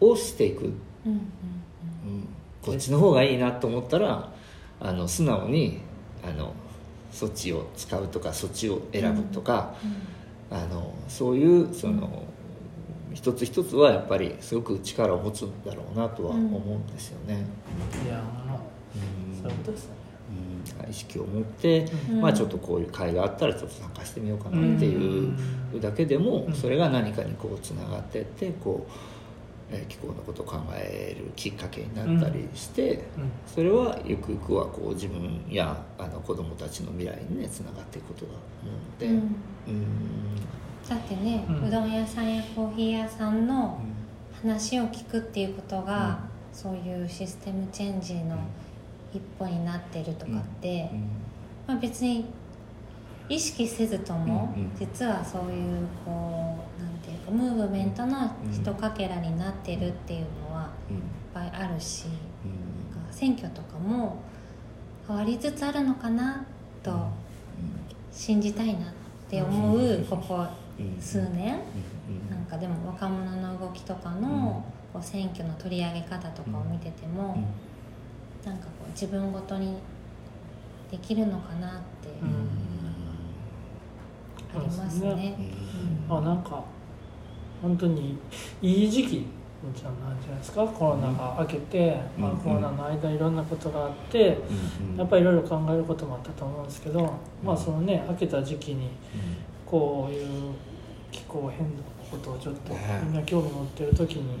[0.00, 0.72] をしていく、うん
[1.06, 1.20] うんうん。
[2.62, 4.30] こっちの方がいいなと思ったら
[4.80, 5.80] あの素直に
[6.22, 6.54] あの
[7.10, 9.74] そっちを使うとかそっちを選ぶとか、
[10.52, 12.24] あのそういうその、
[13.14, 17.44] 一つ一つはやっぱりすごく力を持つんだろうなとは思うんですよね。
[18.04, 18.60] いやまあ
[18.94, 19.42] うん。
[19.42, 19.94] そういうことですね。
[20.84, 20.90] うん。
[20.90, 22.20] 意識を持って、うん。
[22.20, 25.36] まあ、ちょっとこういう会があったらちょっと参加してみようかなっていう
[25.80, 29.21] だけでも、うんそれが何かにこうつながっていってこう、えー
[29.88, 33.02] 気候のことを考えるきっかけになったりして、うん。
[33.46, 39.06] それはゆくゆくはこう自分やあの子どもたちの未来にねつながっていくことだと思うので。
[39.06, 39.14] うん。
[39.14, 40.36] うん。
[40.88, 43.80] だってね、ううんどん屋さんやコーヒー屋さんの
[44.42, 46.20] 話を聞くっていうことが、
[46.52, 48.36] そういうシステムチェンジの
[49.14, 50.90] 一歩になってるとかって、
[51.66, 52.26] まあ、別に
[53.28, 54.70] 意識せずとも、うんうん。
[54.76, 56.61] 実はそういうこう
[57.32, 60.96] ムーブメントのひとかけらになってるっていうのはいっ
[61.32, 64.22] ぱいあるし、なんか選挙とかも
[65.06, 66.44] 変わりつつあるのかな
[66.82, 67.08] と
[68.12, 68.92] 信じたいなっ
[69.28, 70.46] て思うここ
[71.00, 71.58] 数年。
[72.28, 77.38] なんかでも若者の動きとかのこう選挙の取り上げ方とかを見てても
[78.44, 79.78] なんかこう自分ごとに
[80.90, 82.08] できるのかなって
[84.54, 85.34] ありますね。
[86.10, 86.62] あなんか
[87.62, 88.18] 本当に
[88.60, 89.26] いい時期
[89.64, 94.38] なんじゃないですかコロナが明けて、まあ、うんコロナの間いろんなことがあって
[94.96, 98.90] やっぱりいろいろ考えることもあったと思うんですけど、まあそのね明けた時期に
[99.64, 100.52] こういう
[101.12, 103.00] 気候変動のことをちょっとね。
[103.04, 104.38] みんな興味持ってる時に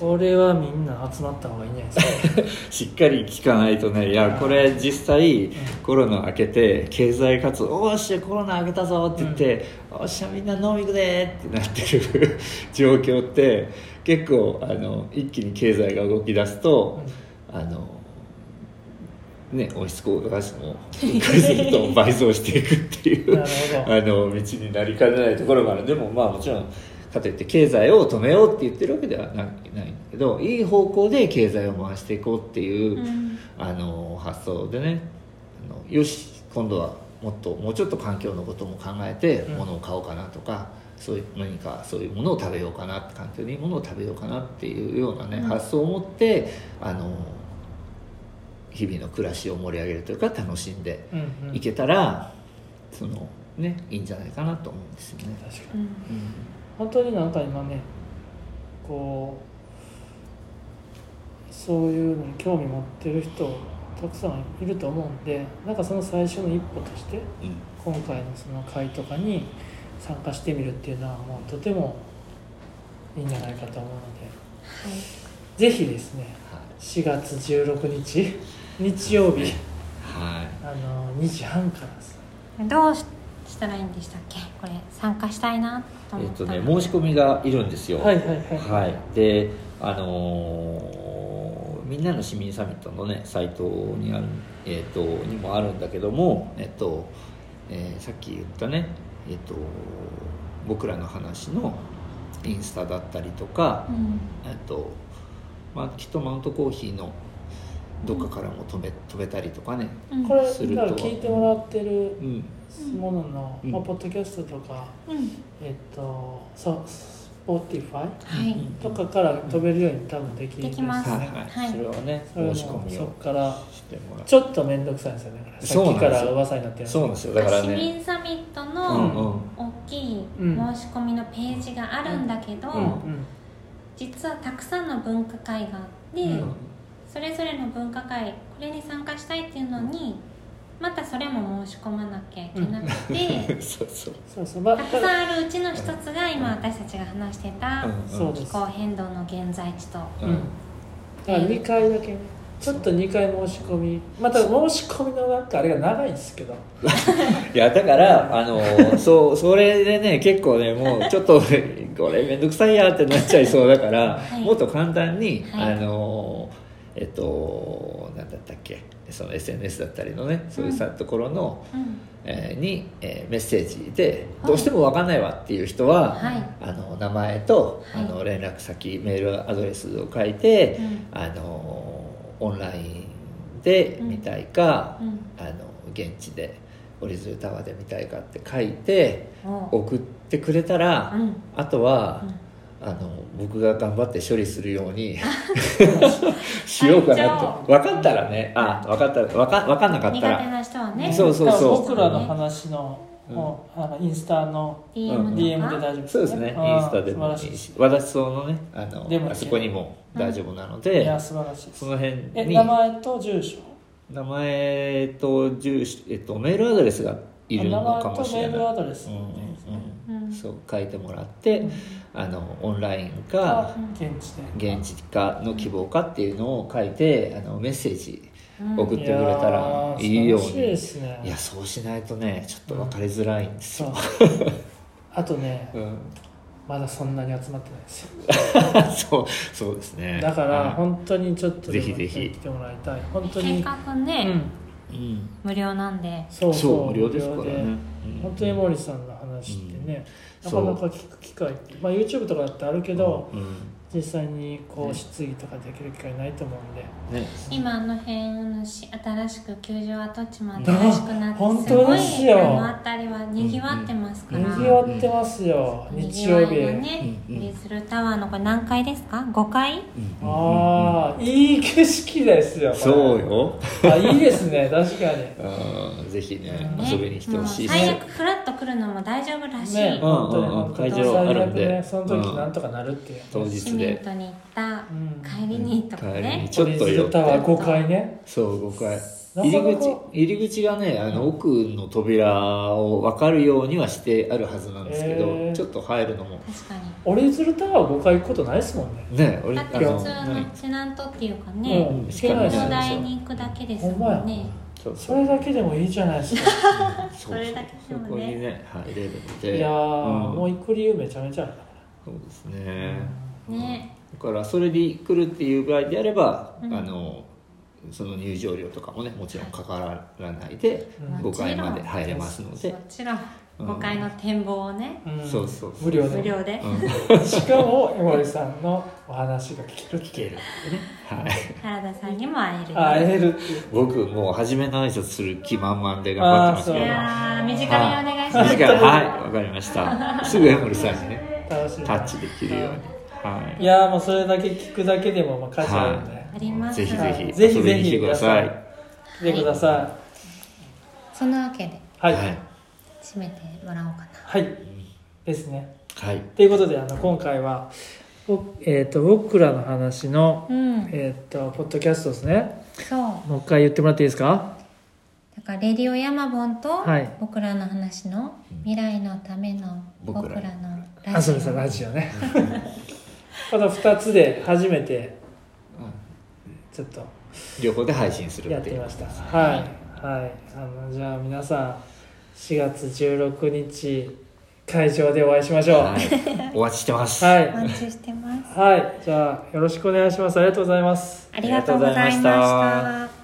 [0.00, 4.10] これはみんな集まった方がいいんじゃないですか、 しっかり聞かないとね。
[4.10, 5.50] いやこれ実際
[5.82, 12.38] コロナ明けて経済活動「おーっしゃコロナ明けたぞ」って言って「おっしゃみんな飲み行くで」ってなってる
[12.74, 13.68] 状況って
[14.04, 17.00] 結構あの一気に経済が動き出すと
[17.52, 17.86] あの
[19.52, 23.38] ね温室効果ガスも1回すると倍増していくっていう
[23.86, 25.86] あの道になりかねないところがある。
[25.86, 26.64] でもまあもちろん
[27.12, 33.38] かといって経済を止めようって言ってるわけではないないけどいい方向で経済を回していこうっていう、うん。
[33.58, 35.00] あの発想でね
[35.70, 39.58] あのよし今度はもっともうちょっと環境のことも考えてうん。
[39.58, 45.42] 物を買おうかなとか、そういう何かそういうものを食べようかな環境にいいものを食べようかなっていうようなね、うん。
[45.44, 46.48] 発想を持って
[46.80, 47.14] あの
[48.70, 51.56] 日々の暮らしを盛り上げるというか楽しんでうんうん。
[51.56, 52.32] いけたら、
[52.90, 55.36] そのねいいんじゃないかなと思うんですよね。
[55.44, 55.80] 確かに。
[55.82, 55.88] うん
[56.82, 57.78] 本当になんか今ね
[58.86, 59.38] こ
[61.48, 63.56] うそういうのに興味持ってる人
[64.00, 67.54] たくさんいると思うんでなんかその最初の一歩としてうん。
[67.84, 69.44] 今回のその会とかに
[69.98, 71.96] 参加してみるっていうのはもうとても
[73.16, 73.98] いいんじゃないかと思うのは
[75.58, 75.58] い。
[75.58, 76.60] でぜひですねはい。
[76.80, 78.36] 4月16日
[78.80, 79.42] 日曜日。
[79.42, 79.52] はい。
[80.64, 82.18] あの2時半からです
[82.68, 83.04] どうし
[83.58, 84.38] たらいいんでしたっけ？
[84.60, 85.80] これ参加したいな。
[85.80, 87.98] とえっとね申し込みがいるんですよ。
[87.98, 88.82] はいはいはい。
[88.82, 89.50] はい、で
[89.80, 91.02] あのー
[91.84, 94.24] みんなの市民サミットのねサイトにある、
[94.64, 97.06] えっとにもあるんだけども、えっと
[97.68, 98.88] えーさっき言ったね、
[99.28, 99.54] えっと
[100.66, 101.74] 僕らの話の
[102.44, 104.20] インスタだったりとか、うん。
[104.50, 104.90] えっと
[105.74, 107.12] まあ、きっとマウントコーヒーの
[108.04, 110.24] どっかからも飛べ飛べたりとかね、うん。
[110.26, 111.90] これするとだから聞いてもらってる
[112.20, 112.44] うん。
[112.98, 113.70] ものの、うん。
[113.70, 115.30] まあ、ポッドキャストとかうん。
[115.62, 118.08] えっとそう Spotify は
[118.50, 118.56] い。
[118.82, 121.10] とかから飛べるように多分できるんできます。
[121.10, 121.20] はい。
[121.20, 121.46] ねはい。
[121.46, 124.24] はいそれはねそれも申し込みそこからしてもらう。
[124.26, 125.54] ちょっと面倒くさいんですよね。
[125.60, 126.10] さそうなんですよ。
[126.10, 127.34] っきから噂になってるそうなんですよ。
[127.34, 129.66] だから市ね民サミットうんのうん。
[129.66, 132.82] 大きいうん申し込みのページがあるんだけど、うん。
[132.82, 133.24] うん。
[133.96, 136.54] 実はたくさんの分科会があって、うん
[137.12, 140.18] それぞれの分科会これに参加したいっていうのに
[140.80, 144.46] またそれも申し込まなきゃいけなくて、そう そうそう。
[144.46, 148.46] そうまあたくさんあるうちの一つが今私たちが話してたうんそうです。
[148.46, 150.28] 気候変動の現在地と、うん。
[150.30, 150.38] うん。
[151.24, 152.16] だから2回だけね。
[152.60, 154.00] ちょっと2回申し込み。
[154.20, 156.54] また申し込みのなんかあれが長いんですけど。
[157.54, 158.60] いやだからあの
[158.98, 161.40] そうそれでね結構ねもうちょっと
[161.96, 164.40] これ面倒くさいやってなっちゃいそうだから、はい。
[164.40, 165.74] もっと簡単に、はい。
[165.74, 166.48] あの
[166.94, 168.82] えっと何だったっけ？
[169.10, 171.98] その SNS だったりのねそういうさ、ところの、うん。
[172.24, 174.48] えーに、えーメッセージではい。
[174.48, 176.48] どうしても分かんないわっていう人は、はい。
[176.60, 178.04] あの名前と、はい。
[178.04, 181.06] あの連絡先メールアドレスを書いて、うん。
[181.12, 182.04] あの
[182.38, 185.18] オンラインで見たいか、うん。
[185.38, 185.50] あの
[185.92, 186.60] 現地で
[187.00, 189.26] オリズルタワーで見たいかって書いて
[189.72, 191.36] お送ってくれたら、うん。
[191.56, 192.34] あとは、うん
[192.84, 195.16] あの僕が頑張って処理するように
[196.66, 197.64] しようかなと。
[197.66, 198.52] 隊分かったらね。
[198.54, 201.70] あ分かった分か分かんなかった苦手らな人はねそうそうそう。
[201.82, 202.98] 僕らの話の,、
[203.30, 203.36] うん。
[203.36, 206.48] もうあのインスタの DM で大丈夫そうですね。
[206.48, 211.78] インスタでもいい素晴らしし和田荘のねあのでもあそこにも大丈夫なのいで、や素晴らしいです。
[211.80, 213.58] その辺えに名前と住所？
[214.10, 217.16] 名前と住所、えっと、メールアドレスが
[217.48, 218.50] いるのかもしれない。
[218.52, 220.24] 名前とメールアドレスうんうんうん。
[220.24, 220.32] うん。
[220.32, 221.72] そう書いてもらって、うん
[222.14, 224.74] あのオンラインかか現地で。
[224.76, 228.78] 現地かの希望かっていうのを書いてあのメッセージうん。
[228.78, 231.20] 送ってくれたらいいように、やー素晴らしいですね。
[231.24, 233.88] いやそうしないとねちょっと分かりづらいんですそう。
[233.88, 233.94] よ、
[235.14, 235.98] あとねうん、
[236.68, 238.08] まだそんなに集まってないですよ。
[239.10, 240.20] そうそうですね。
[240.20, 242.30] だからは本当にちょっとぜひぜひ。
[242.30, 243.00] 来てもらいたい。
[243.10, 244.26] 本当計に画ね、
[244.90, 245.28] うん。
[245.42, 246.24] 無料なんで。
[246.28, 246.60] そうそう。
[246.60, 247.64] そう無料ですからね。
[248.22, 253.56] 本当に森さんの話ってね、うんなかなか聞く機会まあ、YouTube とかだってあるけど、うん
[253.94, 257.26] 実際にこう質疑とかできる機会ないと思うんで、ね。
[257.50, 258.32] 今あの辺
[258.66, 262.40] 新しく球場跡地も新しくなって本すごい当ですよ。
[262.40, 269.74] あの辺りはにぎわってますから、にぎわってますよ、に日曜日、ね、リズルタワーのこれ何階ですか？5階？
[269.74, 273.58] うんああいい景色ですよそうよ。
[273.84, 275.22] あいいですね 確かに。
[275.38, 281.82] うんぜひねね遊びに来てほしいし、もう最悪フラッと来るのも大丈夫らしい、ねうん本当会場あるんで。
[281.82, 285.22] その時うんなんとかなるっていう、当日市民でとに行ったうん。
[285.22, 286.42] 帰りにとかね。
[286.42, 287.12] に、ちょっと寄って。
[287.12, 288.20] タワー5階ね。
[288.26, 289.00] そう5階
[289.34, 292.30] なかなか入り口入り口がねあの奥の扉
[292.74, 296.38] を分かるようにはしてあるはずなんですけど、ちょっと入るのも。
[296.40, 296.80] 確かに。
[297.04, 299.06] オリズルタワー5階行くことないですもんね。
[299.10, 302.10] ね俺だって普通のテナントっていうかうねん。
[302.10, 304.46] しかない広ですよ大に行くだけですもんね。
[304.94, 306.50] それだけでもいいじゃないですか。
[307.16, 308.08] それだけでもね。
[308.08, 309.56] そこにね入れるので。
[309.56, 310.36] いやー、うん。
[310.36, 311.58] もう行く理由めちゃめちゃあるか
[312.04, 312.98] そうですね。
[312.98, 313.96] ら、ね。
[314.12, 316.74] だからそれで来るっていう場合であれば、うん。
[316.74, 317.24] あの
[317.90, 321.30] その入場料とかもねもちろんかからないでうん。
[321.30, 323.18] 5階まで入れますのもで、ちろん
[323.58, 323.70] うん。
[323.70, 325.28] 5階の展望をね、うん。
[325.28, 326.16] そうそう無料で。
[326.16, 326.60] 無料で、
[327.10, 327.20] うん。
[327.26, 330.38] しかも江森さんのお話が聞ける聞ける
[331.08, 331.30] はい。
[331.60, 332.80] 原田さんにも会える。
[332.80, 333.36] あ会える
[333.72, 336.84] 僕もう初めの挨拶する気満々で頑張ってますけど。
[336.84, 338.76] いやー短めにお願いします、短い。
[338.76, 339.06] はい。
[339.24, 340.24] わかりました。
[340.24, 342.91] すぐ江森さんにね楽しいタッチできるように
[343.22, 343.62] はい。
[343.62, 346.76] いやーもうそれだけ聞くだけでもまあ価値あるんで、あります。
[346.76, 348.50] ぜひぜはいひぜひ遊びに来てください。
[349.20, 349.96] 来てくださ
[351.14, 352.14] そんなわけでいはい。
[352.14, 352.38] はい。
[353.02, 354.06] 締めてもらおうかな。
[354.24, 354.48] はい。
[355.24, 355.74] ですね。
[355.96, 356.20] はい。
[356.36, 357.70] ということであの今回は、
[358.26, 360.88] ぼえー、と僕らの話の、うん。
[360.92, 362.64] えー、とポッドキャストですね。
[362.88, 362.98] そう。
[363.00, 364.56] もう一回言ってもらっていいですか？
[365.36, 367.08] だからレディオヤマボンとはい。
[367.20, 370.40] 僕らの話の未来のための僕らの
[371.04, 371.16] ラジオ。
[371.16, 372.12] あそうですラジオね
[373.50, 375.16] この2つで初めて
[376.72, 377.06] ちょっと
[377.62, 378.52] 両方で配信するっていう。
[378.54, 379.06] やってみました。
[379.06, 380.32] はいはい。
[380.56, 381.76] あのじゃあ皆さん
[382.36, 384.18] 4月16日
[384.66, 385.78] 会場でお会いしましょう。
[385.78, 386.02] は、 はい。
[386.02, 387.24] いお待ちしてます。
[387.24, 387.48] はい。
[387.48, 389.04] お待ちしてます。
[389.04, 390.38] じゃあよろしくお願いします。
[390.38, 391.28] ありがとうございます。
[391.32, 393.21] ありがとうございました